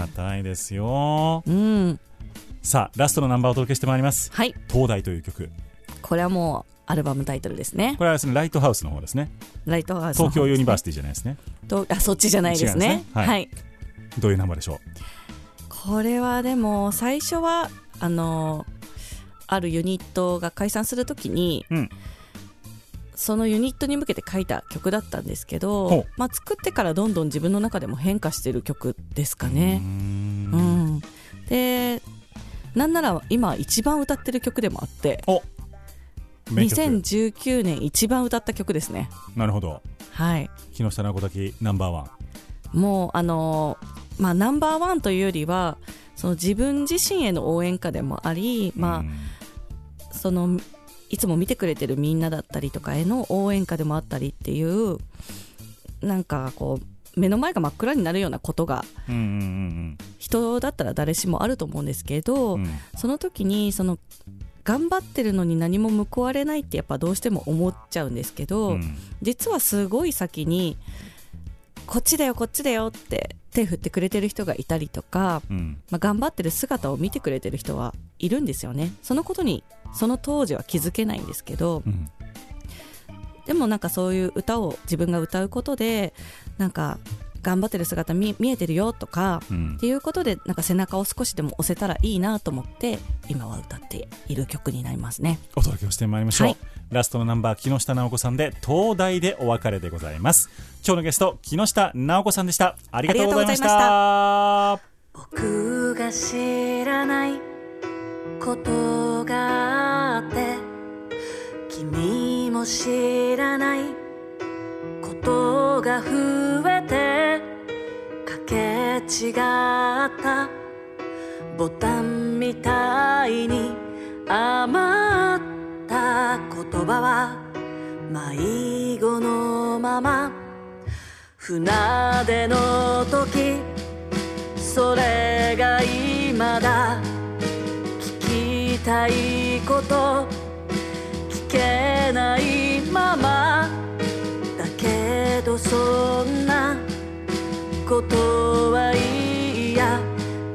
[0.00, 1.42] がたいですよ。
[1.46, 1.98] うん。
[2.62, 4.30] さあラストのナンバーをお届けしてまいります。
[4.32, 4.54] はい。
[4.68, 5.50] 東大という曲。
[6.02, 7.94] これはもうアルバムタイトルですね。
[7.96, 9.30] これはですねライトハウスの方ですね。
[9.64, 11.36] ライトハウスの東京ユニバーシテティじゃないですね。
[11.66, 13.04] ィあそっちじゃないです違ねね。
[13.14, 13.26] はい。
[13.26, 13.50] はい。
[14.18, 14.80] どういうナンバーでしょ
[15.68, 17.70] これはでも最初は
[18.00, 18.66] あの
[19.46, 21.90] あるユニットが解散するときに、うん
[23.18, 29.80] そのユニットに向けて書いた曲だったんですけほどう、まあ、作ってからどんどん自分の中でも変化してる曲ですかね。
[29.82, 30.50] うん。
[30.98, 31.02] ん、
[31.48, 32.00] で
[32.76, 35.42] なんなら今一番歌ってる曲でもあってお
[36.52, 36.80] 名曲。
[36.80, 39.10] 2019年一番歌った曲ですね。
[39.34, 39.82] なるほど。
[40.12, 40.48] はい。
[40.72, 42.10] 木下直子滝ナンバーワ
[42.72, 42.78] ン。
[42.78, 45.76] もうあのーまあナンバーワンというよりは
[46.14, 49.10] その自分自身への応援歌でもあり、まうん。
[50.08, 50.60] あ、その
[51.08, 54.98] いつも見てくれてるみんなだったりとかへの応援歌でもあったりっていう
[56.02, 56.80] なんかこ
[57.16, 62.58] う目の前が真っ暗になるようなことがうんうん人だったら誰しもあると思うんですけど、
[62.96, 63.98] その時にその
[64.68, 68.98] 頑張ってるのに何も報われないってやっぱどうしても思っちゃうんですけど、うん。
[69.22, 70.76] 実はすごい先に
[71.88, 75.82] こっちだよこっちだよって手振ってくれてる人がいたりとか、うん。
[75.90, 78.92] まあ、頑張ってる姿を見てくれてる人はいるんですよね。
[79.02, 79.64] そのことに
[79.94, 82.10] その当時は気づけないんですけどうん。
[83.46, 86.12] でもなんかそういう歌を自分が歌うことで
[86.58, 86.98] なんか
[87.40, 89.76] 頑張ってる姿見見えてるよとかうん。
[89.76, 92.98] っていうことでなんか背中を少しでも押せたらいいなと思って
[93.30, 95.38] 今は歌っている曲になりますね。
[95.56, 100.48] お届けをしてまいりましょう、はいラストのナンバー木下直子さんで東大でお別れでございます。
[100.84, 102.76] 今日のゲスト木下直子さんでした。
[102.90, 104.80] ありがとうございました。
[105.12, 107.32] 僕が知らない
[108.40, 110.56] ことがあって
[111.68, 113.84] 君もも知らない
[115.00, 117.40] ことが増えて
[118.26, 120.48] かけ違った
[121.56, 123.70] ボタンみたいに
[124.26, 125.57] 余った
[125.88, 127.36] た言葉は
[128.12, 130.30] 迷子のまま
[131.36, 131.64] 船
[132.26, 133.56] 出の時
[134.56, 137.00] それが今だ
[138.20, 140.28] 聞きたいこと
[141.30, 143.70] 聞けないまま
[144.58, 146.76] だけどそんな
[147.88, 149.98] ことはいいや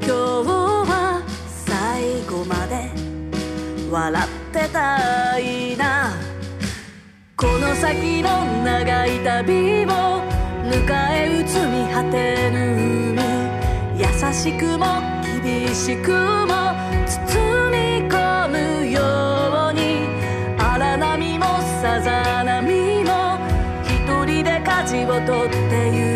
[0.00, 1.22] 今日は
[1.66, 2.88] 最後まで
[3.90, 6.12] 笑ってたいな。
[7.36, 10.22] この先の長い旅を
[10.70, 12.56] 迎え撃つ見果てぬ。
[13.12, 13.20] 海
[13.98, 15.02] 優しくも
[15.42, 16.72] 厳しくも
[17.06, 18.54] 包み込む
[18.90, 19.00] よ
[19.70, 20.08] うに。
[20.58, 21.44] 荒波も
[21.82, 23.38] さざ波も
[23.82, 23.90] 一
[24.24, 26.13] 人で舵を取ってゆけ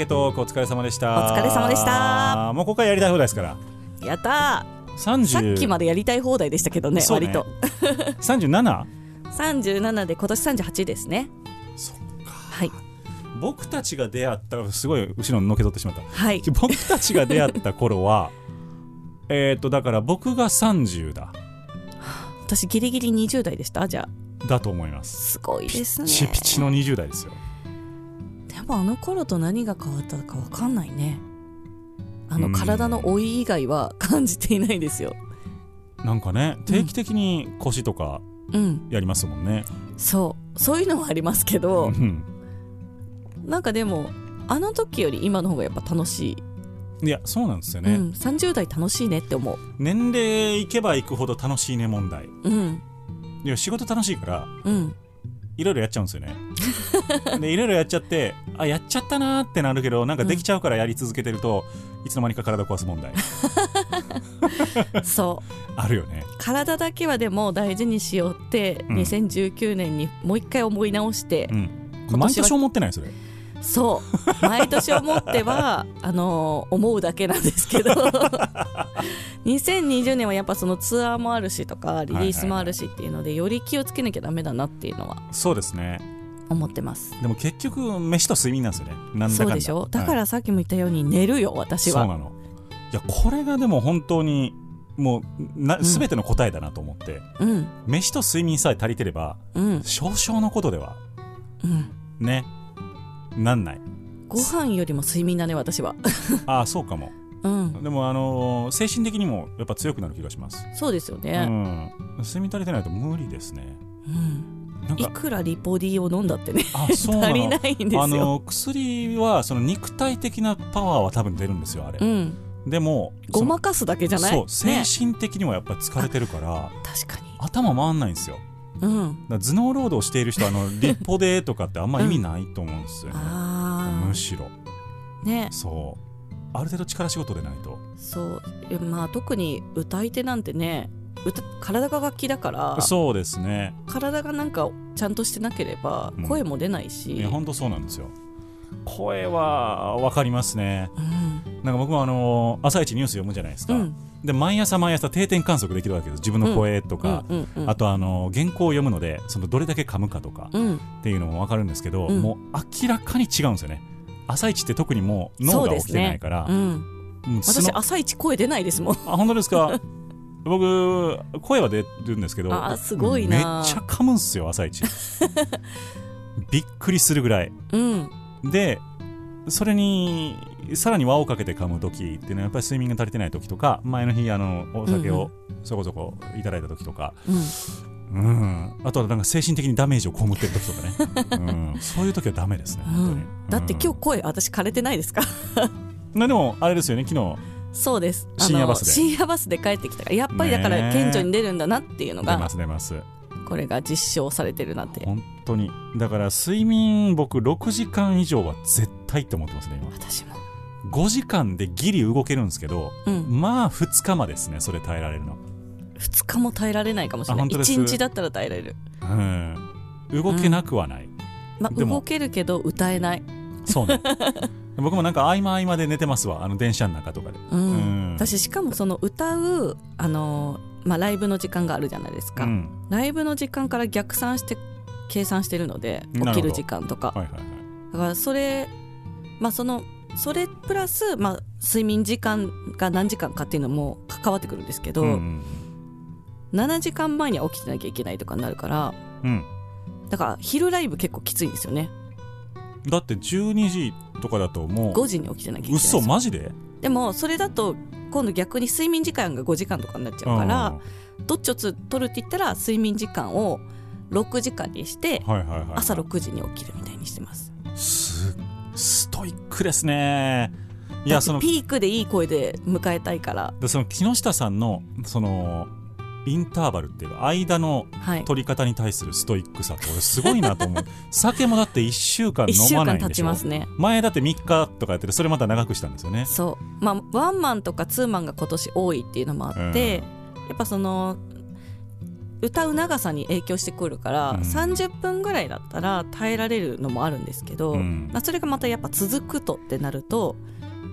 [0.00, 1.32] はいおまけトークお疲れ様でした。
[1.32, 2.52] お疲れ様でした。
[2.54, 3.56] もうここからやりたい放題ですから。
[4.02, 4.98] やったー。
[4.98, 7.06] さ30っきまでやりたい放題でしたけどねね。
[7.10, 7.46] 割と。
[8.20, 8.84] 37?
[9.24, 11.28] 37で今年38ですね。
[11.76, 12.32] そっか。
[12.32, 12.70] はい。
[13.40, 16.02] 僕たちが出会ったすごい後ろにのけ取ってしまった。
[16.02, 16.42] はい。
[16.60, 18.30] 僕たちが出会った頃は
[19.28, 21.32] えっ、とだから僕が30だ。
[22.46, 24.08] 私ギリギリ20代でしたじゃ
[24.42, 24.46] あ。
[24.46, 25.32] だと思います。
[25.32, 26.06] すごいですね。
[26.06, 27.32] ピチピチの20代ですよ
[28.60, 31.18] でもあの頃と何が変わったか分かんないね。
[32.28, 32.52] あのうん。
[32.52, 35.14] 体の老い以外は感じていないですよ。
[36.04, 38.20] なんかね定期的に腰とか
[38.52, 38.88] うん。
[38.90, 39.64] やりますもんね、
[39.96, 40.60] そう。
[40.60, 42.22] そういうのはありますけどうん。
[43.44, 44.10] なんかでも
[44.48, 46.36] あの時より今の方がやっぱ楽し
[47.02, 49.58] い、いやそうなんですよね、うん、30代楽しいねって思う。
[49.78, 52.26] 年齢いけばいくほど楽しいね問題。
[52.26, 52.82] うん。
[53.44, 54.94] いや仕事楽しいからうん
[55.60, 56.34] いろいろやっちゃうんですよね。
[57.38, 61.64] でいろいろやっちゃってあやっちゃったなーってなるけどなんかできちゃうからやり続けてると、
[62.06, 63.12] いつの間にか体壊す問題。
[65.04, 65.72] そう。
[65.76, 66.24] あるよね。
[66.38, 68.96] 体だけはでも大事にしようって、うん。
[68.96, 71.70] 2019年にもう一回思い直してう、ん。
[72.18, 73.08] 毎年思ってないそれ
[73.60, 74.02] そ
[74.42, 74.46] う。
[74.46, 77.92] 毎年思っては あのー思うだけなんですけど。
[79.44, 86.00] 2020年はやっぱそのツアーもあるしとかリリースもあるしっていうので、より気をつけなきゃダメだなっていうのはそうですね。
[86.48, 87.14] 思ってます。
[87.22, 88.94] でも結局飯と睡眠なんですよね。
[89.14, 89.86] なんだそうでしょ？
[89.90, 92.02] だかはいらさっきも言ったように寝るよ私は。
[92.02, 92.32] そうなの。
[92.92, 94.52] いやこれがでも本当に
[94.96, 95.22] もう
[95.56, 95.84] なうん。
[95.84, 97.66] 全ての答えだなと思って、うん。
[97.86, 99.82] 飯と睡眠さえ足りてればうん。
[99.84, 100.96] 少々のことでは。
[101.64, 101.90] うん。
[102.18, 102.44] ね
[103.36, 103.80] なんない。
[104.28, 105.94] ご飯よりも睡眠だね私は。
[106.46, 107.10] ああそうかも。
[107.42, 107.82] うん。
[107.82, 110.64] でもあのー精神的にもやっぱ強くなる気がします。
[110.74, 111.92] そうですようね、ん。
[112.18, 113.76] 睡眠足りてないと無理ですね。
[114.06, 114.96] うん。
[114.98, 118.02] いくらリポディを飲んだってねあそうな足りのないんですよ。
[118.02, 122.34] あの薬はその肉体的なパワーは多分出るんですよあれ、うん。
[122.66, 124.32] でもごまかすだけじゃない？
[124.32, 127.28] そう精ね神的にはやっぱり疲れてるから、確かに。
[127.38, 128.36] 頭回んないんですよ
[128.80, 129.26] うん。
[129.28, 134.46] 頭脳労働している人はあの 立歩でとかってあんま意味ないと思うんですよね、あむしろ。
[135.22, 135.48] あね。
[135.50, 136.04] そう。
[136.52, 137.78] ある程度力仕事でないと。
[137.96, 138.42] そう。
[138.80, 140.90] まあ特に歌い手なんてね
[141.24, 143.74] 歌体が楽器だからそうですね。
[143.86, 146.28] 体がなんかちゃんとしてなければうん。
[146.28, 148.06] 声も出ないし、いや本当そうなんですよ。
[148.84, 150.90] 声は分かりますね。
[150.96, 151.64] うん。
[151.64, 153.94] なんか僕もあの朝一ニュース読むじゃないですか、うん
[154.24, 156.20] で毎朝毎朝定点観測できるわけです。
[156.20, 157.70] 自分の声とか、うんうんうん。
[157.70, 160.76] あとあの原稿を読むのでそのどれだけ噛むかとかうん。
[160.76, 162.20] っていうのも分かるんですけど、うん。
[162.20, 163.82] もう明らかに違うんですよね。
[164.26, 166.78] 朝一って特にもう脳が起きてないから、ね
[167.42, 168.94] 私朝一声出ないですもん。
[168.94, 169.80] あ本当ですか？
[170.44, 173.36] 僕声は出るんですけどあすごいな。
[173.36, 174.82] めっちゃ噛むんすよ朝一。
[176.50, 177.52] びっくりするぐらい。
[177.72, 178.10] うん。
[178.50, 178.78] で
[179.48, 180.36] それに
[180.74, 185.30] さらに輪をかけて噛む時っていうのはやっぱり睡眠が足りてない時とか前の日あのお酒を
[185.64, 187.36] そこそこいただいた時とか、うん。
[188.12, 193.16] うん、あとはなんか精神的にダメージを被ってる時とかね、 うん、そういう時はダメですね、う本当に。
[193.20, 195.22] ん、だって今日声私枯れてないですか？
[196.12, 197.36] 日でもあれですよね昨日。
[197.72, 198.28] そうです。
[198.36, 198.90] 深夜バスで。
[198.90, 202.94] 深夜バスで帰ってきたからやっぱりだから顕著に出るんだなっていうの出がます出ます
[203.46, 205.04] これが実証されてるなって。
[205.04, 205.70] 本当に。
[205.96, 210.34] だから睡眠僕6時間以上は絶対って思ってますね私も。
[210.84, 213.40] 今5時間でギリ動けるんですけどうん。
[213.40, 215.36] まあ2日までですねそれ耐えられるの。
[215.98, 217.40] 2日も耐えられないかもしれない。
[217.40, 217.72] あ本当です。
[217.72, 219.70] 1日だったら耐えられる、うん。
[220.10, 221.08] 動けなくはない、
[221.58, 221.96] まあ、でも。
[221.96, 223.22] 動けるけど歌えない、
[223.66, 224.00] そうね。
[224.76, 227.38] 僕もなんか合間合間で寝てますわあの電車の中とかで。
[227.50, 227.60] うん。
[227.60, 227.74] う
[228.12, 228.14] ん。
[228.14, 232.68] 私しかもその歌うあの、まあ、ライブの時間があるじゃないですか、うん。
[232.88, 234.56] ライブの時間から逆算して
[235.08, 237.08] 計算してるので起きる時間とか。
[237.08, 237.42] はいはいはい。
[237.92, 238.68] だからそれ
[239.40, 239.82] まあその
[240.16, 245.42] それプラス、まあ、睡眠時間が何時間かっていうのも関わってくるんですけど、うん
[246.52, 249.44] 7時間前には起きてなきゃいけないとかになるからうん。
[250.08, 251.88] だから昼ライブ結構きついんですよね。
[252.88, 256.02] だって12時とかだともう5時に起きてなきゃいけない嘘よ。
[256.02, 256.50] マジで？
[256.80, 257.76] でもそれだと
[258.10, 260.74] 今度逆に睡眠時間が5時間とかになっちゃうから
[261.26, 263.60] どっちをつ取るって言ったら睡眠時間を
[264.10, 265.22] 6時間にして
[265.74, 267.52] 朝6時に起きるみたいにしてます。
[267.76, 268.36] す
[268.74, 270.52] ストイックですね。
[271.04, 273.54] いいやそのピークでいい声で迎えたいから。
[273.60, 275.66] でその木下さんのその
[276.26, 278.24] インターバルっていうか間のはい。
[278.24, 280.84] 取り方に対するストイックさって俺すごいなと思う。
[281.10, 283.14] 酒もだって1週間1週間経飲まないんでしょ？
[283.14, 283.66] ちますね。
[283.78, 286.24] 前だって3日とかやっててそれまた長くしたんですよね。
[286.26, 286.84] そう。
[286.84, 290.02] まあワンマンとかツーマンが今年多いっていうのもあって、
[290.48, 291.16] やっぱその
[292.42, 294.40] 歌う長さに影響してくるから、うん。
[294.40, 298.08] 30分ぐらいだったら耐えられるのもあるんですけど、うん。
[298.12, 300.36] まあ、それがまたやっぱ続くとってなると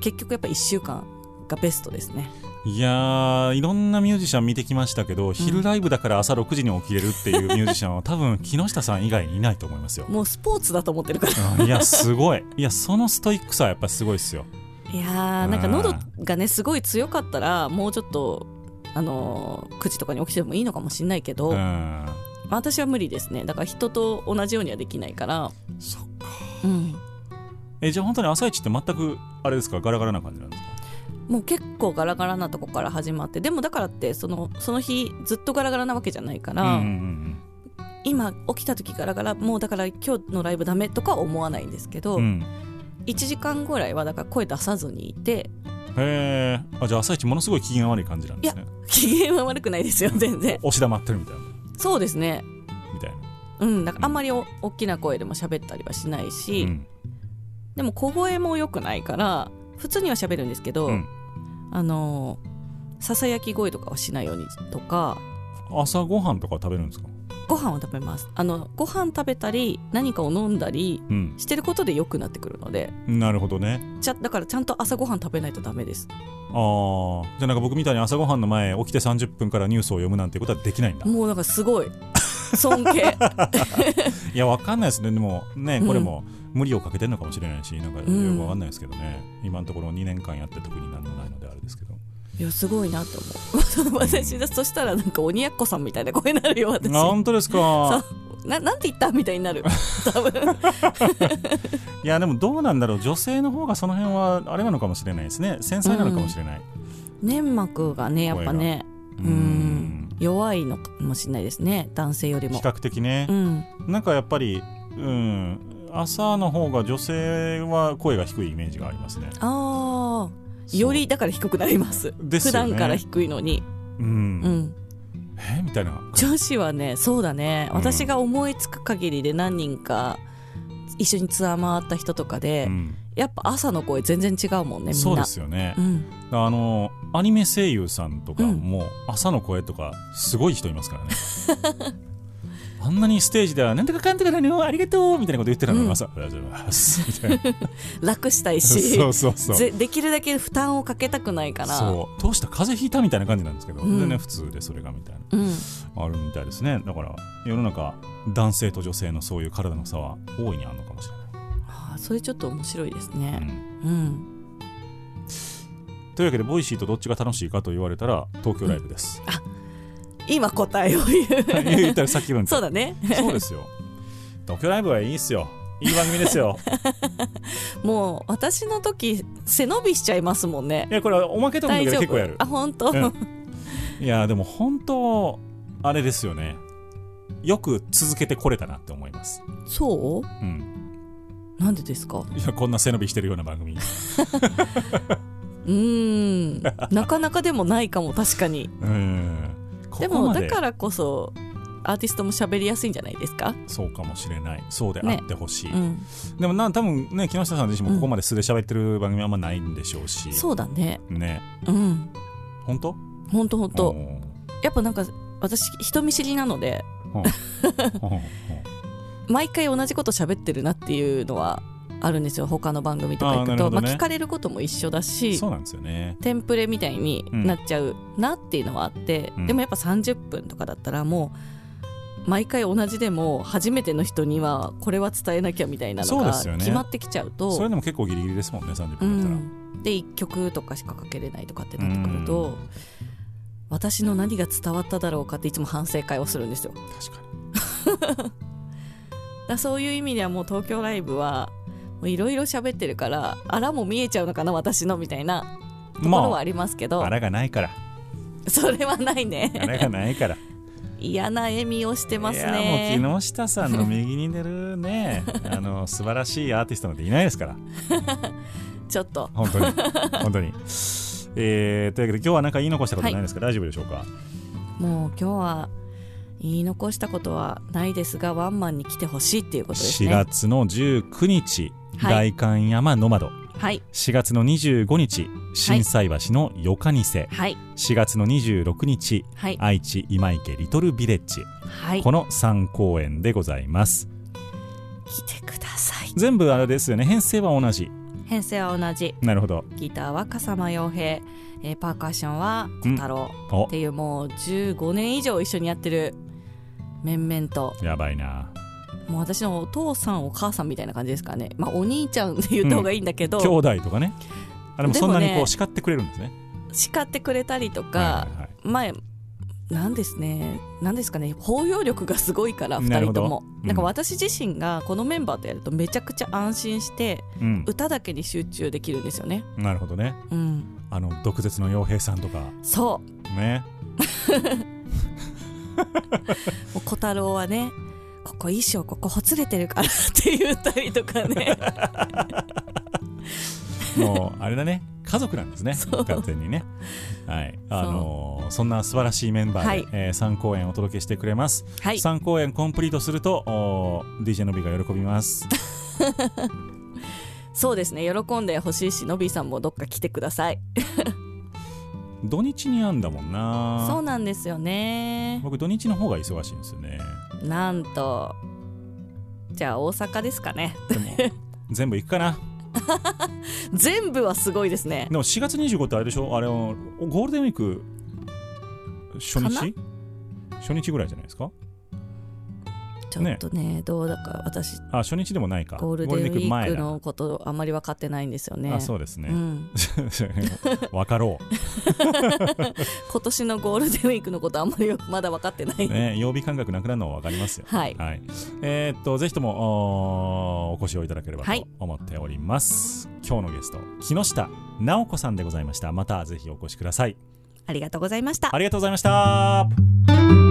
[0.01, 1.03] 結局やっぱ1週間
[1.47, 2.29] がベストですね
[2.67, 10.05] いやーいろんなミュージシャン見てきましたけど、昼ライブだから朝6時に起きれるっていうミュージシャンは多分木下さん以外にいないと思いますよ。
[10.09, 11.33] もうスポーツだと思ってるから。
[11.63, 11.65] うん。
[11.65, 12.43] いやすごい。
[12.57, 14.45] いやそのストイックさはやっぱすごいですよ。
[14.91, 18.45] いやーなんか喉がねすごい強かったらもうちょっと
[18.93, 22.05] あのー9時とかに起きてもいいのかもしれないけど、うん。
[22.49, 23.45] 私は無理ですね。
[23.45, 25.51] だから人と同じようにはできないから。
[25.79, 26.27] そっか。
[26.65, 26.95] うん。
[27.79, 29.79] えじゃあ本当に朝一って全くあれですか？
[29.79, 30.69] ガラガラな感じなんですか？
[31.27, 37.37] もう結構ガラガラなとこから始まってでもだからってそのその日ずっとガラガラなわけじゃないから、うんうん
[38.03, 42.23] 今起きた時ガラガラもうだから今日のライブダメとかは思わないんですけど、うん。
[42.23, 42.45] うん
[43.07, 45.49] 1時間ぐらいはだから声出さずにいて
[45.97, 48.65] へえあじゃあ朝一ものすごい機嫌悪い感じなんですね。
[48.87, 50.57] 機嫌は悪くないですよ 全然。
[50.61, 51.41] 押し黙ってるみたいな。
[51.77, 52.43] そうですね。
[52.93, 53.17] みたいな。
[53.61, 56.87] うんだからあんまりお大きな声でも喋ったりはしないし、うん。
[57.77, 61.05] でも小声も良くないから普通には喋るんですけど、うん
[61.71, 62.39] あの
[62.99, 65.17] ささやき声とかはしないようにとか。
[65.69, 67.07] 朝ごはんとか食べるんですか？
[67.49, 68.27] ご飯を食べます。
[68.35, 71.33] あのご飯食べたり何かを飲んだりうん。
[71.37, 72.91] してることで良くなってくるので。
[73.07, 73.81] なるほどね。
[74.01, 76.07] ちゃだからちゃんと朝ごはん食べないとダメです。
[76.09, 81.05] ああじゃあなんか僕みたいに朝ごはんの前起きて30分からニュースを読むなんてことはできないんだ。
[81.05, 81.87] もうなんかすごい
[82.55, 83.17] 尊敬。
[84.33, 85.11] いやわかんないですね。
[85.11, 85.87] でもねうん。
[85.87, 86.23] これも
[86.53, 91.93] 無理をかけてるのかもしれないしなんかよくうんわかんないですけどね、今のところ2年間やって特になんもないのであれですけど。
[92.39, 93.07] いやすごいなと
[93.83, 93.97] 思う。
[93.99, 96.95] 私だそしたらなんか鬼奴さんみたいな声になるよ私。
[96.95, 98.03] あ本当ですか？
[98.45, 99.63] ななんて言ったみたいになる。
[100.13, 100.31] 多分。
[102.03, 102.99] いやでもどうなんだろう。
[102.99, 105.57] 女性の方がその辺はあれなのかもしれないですね。
[105.61, 106.61] 繊細なのかもしれない、
[107.23, 108.85] 粘膜がねやっぱね。
[109.19, 109.29] ううん。
[109.29, 111.89] ん弱いのかもしれないですね。
[111.93, 112.55] 男性よりも。
[112.55, 113.27] 比較的ね。
[113.29, 113.65] う、ん。
[113.87, 114.61] なんかやっぱり
[114.97, 115.59] うん
[115.91, 119.29] 朝の方が女性は声が低いイメージがありますね。
[119.39, 122.13] ああよりだから低くなります。
[122.19, 122.61] ですよね。
[122.63, 123.63] 普段から低いのに。
[123.99, 124.75] うん、うん。
[125.39, 126.01] えみたいな。
[126.15, 127.77] 女子はねそうだね、うん。
[127.77, 130.19] 私が思いつく限りで何人か
[130.97, 132.95] 一緒にツアー回った人とかで、うん。
[133.15, 134.93] やっぱ朝の声全然違うもんねみんな。
[134.93, 138.57] そうですよね、うん、あのアニメ声優さんとかうん。
[138.57, 141.95] も朝の声とかすごい人いますからね
[142.87, 145.91] あんなにステージではなんとかかんとかなのよありがとうみたいなこと言ってたのに、うん。
[145.91, 147.03] 朝ありがとうございます。
[147.05, 147.59] みたいな。
[148.01, 148.95] 楽したいし。
[148.95, 149.57] そうそうそう。
[149.57, 151.77] ぜできるだけ負担をかけたくないから。
[151.77, 152.21] そう。
[152.21, 153.99] どうした風邪ひいたみたいな感じなんですけど、うん。
[153.99, 155.21] 全然普通でそれがみたいな。
[155.29, 155.53] うん、
[156.03, 156.81] あるみたいですね。
[156.85, 157.13] だから
[157.45, 157.95] 世の中
[158.33, 161.27] 男性と女性のそういう体の差は大いにあるのかもしれない、
[161.67, 163.39] あーそれちょっと面白いですね。
[163.83, 163.89] うん。
[163.89, 164.25] うん、
[166.15, 169.21] というわけで Voicy とどっちが楽しいかと言われたら東京ライブです、
[170.27, 171.27] 今答えを言う。
[171.63, 172.95] 言ったらさっき言うんですそうだね。
[173.15, 173.61] そうですよ。
[174.45, 175.47] 東京ライブはいいっすよ。
[175.81, 176.57] いい番組ですよ。
[177.83, 180.87] もう私の時背伸びしちゃいますもんね。
[180.89, 182.01] いやこれはおまけとかだけ大丈夫。
[182.01, 182.35] で結構やる。
[182.39, 183.13] あ本当、うん。
[184.03, 185.39] いやでも本当
[185.83, 186.55] あれですよね。
[187.43, 189.43] よく続けてこれたなって思います。
[189.67, 190.45] そう？
[190.45, 190.63] ん。
[191.59, 192.23] うなんでですか？
[192.35, 193.73] いやこんな背伸びしてるような番組。
[195.67, 196.63] うーん。
[196.91, 198.69] なかなかでもないかも確かに。
[198.81, 199.36] うん。
[199.36, 199.36] こ
[199.99, 200.07] で。
[200.07, 201.33] もだからこそ
[201.83, 203.55] アーティストも喋りやすいんじゃないですか？
[203.67, 204.63] そうかもしれない。
[204.69, 206.05] そうであってほしい、うん。
[206.37, 210.99] でもな多分ね木下さん自身もここまで素で喋ってる番組あんまないんでしょうし、そうだね。
[211.09, 211.41] ね。
[211.65, 212.09] うん。
[212.65, 212.95] 本当？
[213.31, 213.95] 本当本当。
[214.63, 215.05] やっぱなんか
[215.39, 216.83] 私人見知りなので
[219.29, 221.61] 毎回同じこと喋ってるなっていうのは
[221.99, 223.81] あるんですよ他の番組とか行くと、あね。
[223.81, 226.17] まあ、聞かれることも一緒だしそうなんですよね。
[226.21, 229.47] テンプレみたいになっちゃうなっていうのはあって、うん。
[229.47, 231.31] でもやっぱ30分とかだったらも
[232.25, 242.57] う毎回同じでも初めての人にはこれは伝えなきゃみたいなのが決まってきちゃうとそれでも結構ギリギリですもんね30う分だったら、ん、で1曲とかしかかけれないとかってなってくると、
[243.69, 246.73] 私の何が伝わっただろうかっていつも反省会をするんですよ。
[247.87, 248.31] 確かに。
[249.47, 251.49] だそういう意味ではもう東京ライブは
[252.03, 255.57] いろいろ喋ってるからあらも見えちゃうのかな私のみたいな
[255.95, 257.69] ところはありますけど、あらがないから。
[258.47, 260.37] それはないあねらがないから。
[260.99, 265.23] 嫌な笑みをしてますいやねもう木下さんの右に出るね。
[265.49, 267.55] あの素晴らしいアーティストなんていないですから。
[268.89, 269.29] ちょっと。
[269.33, 269.65] 本当に。
[270.23, 270.53] 本当に。
[271.35, 274.05] えー、というわけで今日は何か言い残したことないですか、大丈夫でしょうか？
[274.79, 275.69] もう今日は
[276.41, 283.31] 言い残したことはないですがワンマンに来てほしいっていうことです4ね月の19日、はい代官山の窓。
[283.57, 283.81] はい。
[283.91, 287.57] 4月の25日心斎橋のよかにせ、はい。
[287.75, 289.57] 4月の26日はい。
[289.59, 292.03] 愛知今池リトルビレッジ、はい。
[292.03, 294.07] この3公演でございます。
[295.05, 296.13] 来てください。
[296.15, 297.05] 全部あれですよね。
[297.05, 297.89] 編成は同じ。
[298.27, 299.15] 編成は同じ。
[299.21, 299.65] なるほど。
[299.75, 303.65] ギターは笠間洋平、えーパーカッションは小太郎、お。
[303.65, 306.13] っていうもう15年以上一緒にやってる
[307.03, 307.73] 面々と。
[307.81, 308.51] やばいな
[309.07, 311.49] もう私のお父さんお母さんみたいな感じですからね。
[311.57, 314.13] まあお兄ちゃんって言った方がいいんだけど、兄弟とかね。
[314.77, 316.31] あでもそんなにこう叱ってくれるんですね。
[316.73, 318.49] 叱ってくれたりとか、はいはいはい。
[318.63, 318.93] 前
[319.69, 320.59] なんですね。
[320.81, 321.35] なんですかね。
[321.39, 323.21] 包容力がすごいから2なるほど。
[323.21, 323.67] 人ともうん。
[323.67, 327.63] なんか私自身がこのメンバーとやるとめちゃくちゃ安心してうん。
[327.67, 329.43] 歌だけに集中できるんですよね。
[329.57, 330.15] なるほどね。
[330.31, 330.63] うん。
[330.89, 332.41] あの毒舌の洋平さんとか。
[332.63, 333.29] そう。
[333.35, 333.63] ね。
[336.73, 337.71] もう小太郎はね
[338.27, 341.57] ここ衣装ここほつれてるからって言ったりとかね。
[343.95, 344.83] もうあれだね。
[345.05, 345.73] 家族なんですね。
[346.05, 346.65] 完全にね。
[347.25, 347.57] はい。
[347.69, 349.87] あのーそんな素晴らしいメンバーで、はい。
[349.91, 351.97] え3公演お届けしてくれます、はい。
[351.97, 355.47] 3公演コンプリートするとおー DJ のびが喜びます。
[357.53, 358.09] そうですね。
[358.09, 360.59] 喜んでほしいしのびーさんもどっか来てください。
[362.23, 363.85] 土日にあんだもんな。
[363.89, 365.39] そうなんですよね。
[365.43, 366.99] 僕土日の方が忙しいんですよね
[367.43, 368.35] なんと
[369.51, 370.75] じゃあ大阪ですかね。
[370.89, 370.97] で
[371.29, 371.31] も
[371.71, 372.37] 全部行くかな。
[373.73, 375.07] 全部はすごいですね。
[375.09, 376.35] でも4月25ってあれでしょ？
[376.35, 377.81] あれゴールデンウィーク
[379.15, 379.75] 初か日
[380.61, 381.49] 初日ぐらいじゃないですか？
[383.09, 385.77] ちょっとねどうだか私あ初日でもないか。
[385.77, 388.73] ゴールデンウィークのことあんまり分かってないんですよね。
[388.73, 389.69] あそうですね、うん、
[390.91, 391.39] 分かろ
[393.11, 397.65] 今年のゴールデンウィークのことあんまりまだ分かってない、う、ね、曜日感覚なくなるのは分かりますよ。
[397.67, 397.95] はい。
[398.61, 401.65] えーっとぜひともおお越しをいただければとはい。
[401.79, 405.91] 思っております、今日のゲスト木下直子さんでございました。
[405.91, 407.17] またぜひお越しください。
[407.65, 408.53] ありがとうございました。
[408.53, 410.46] ありがとうございました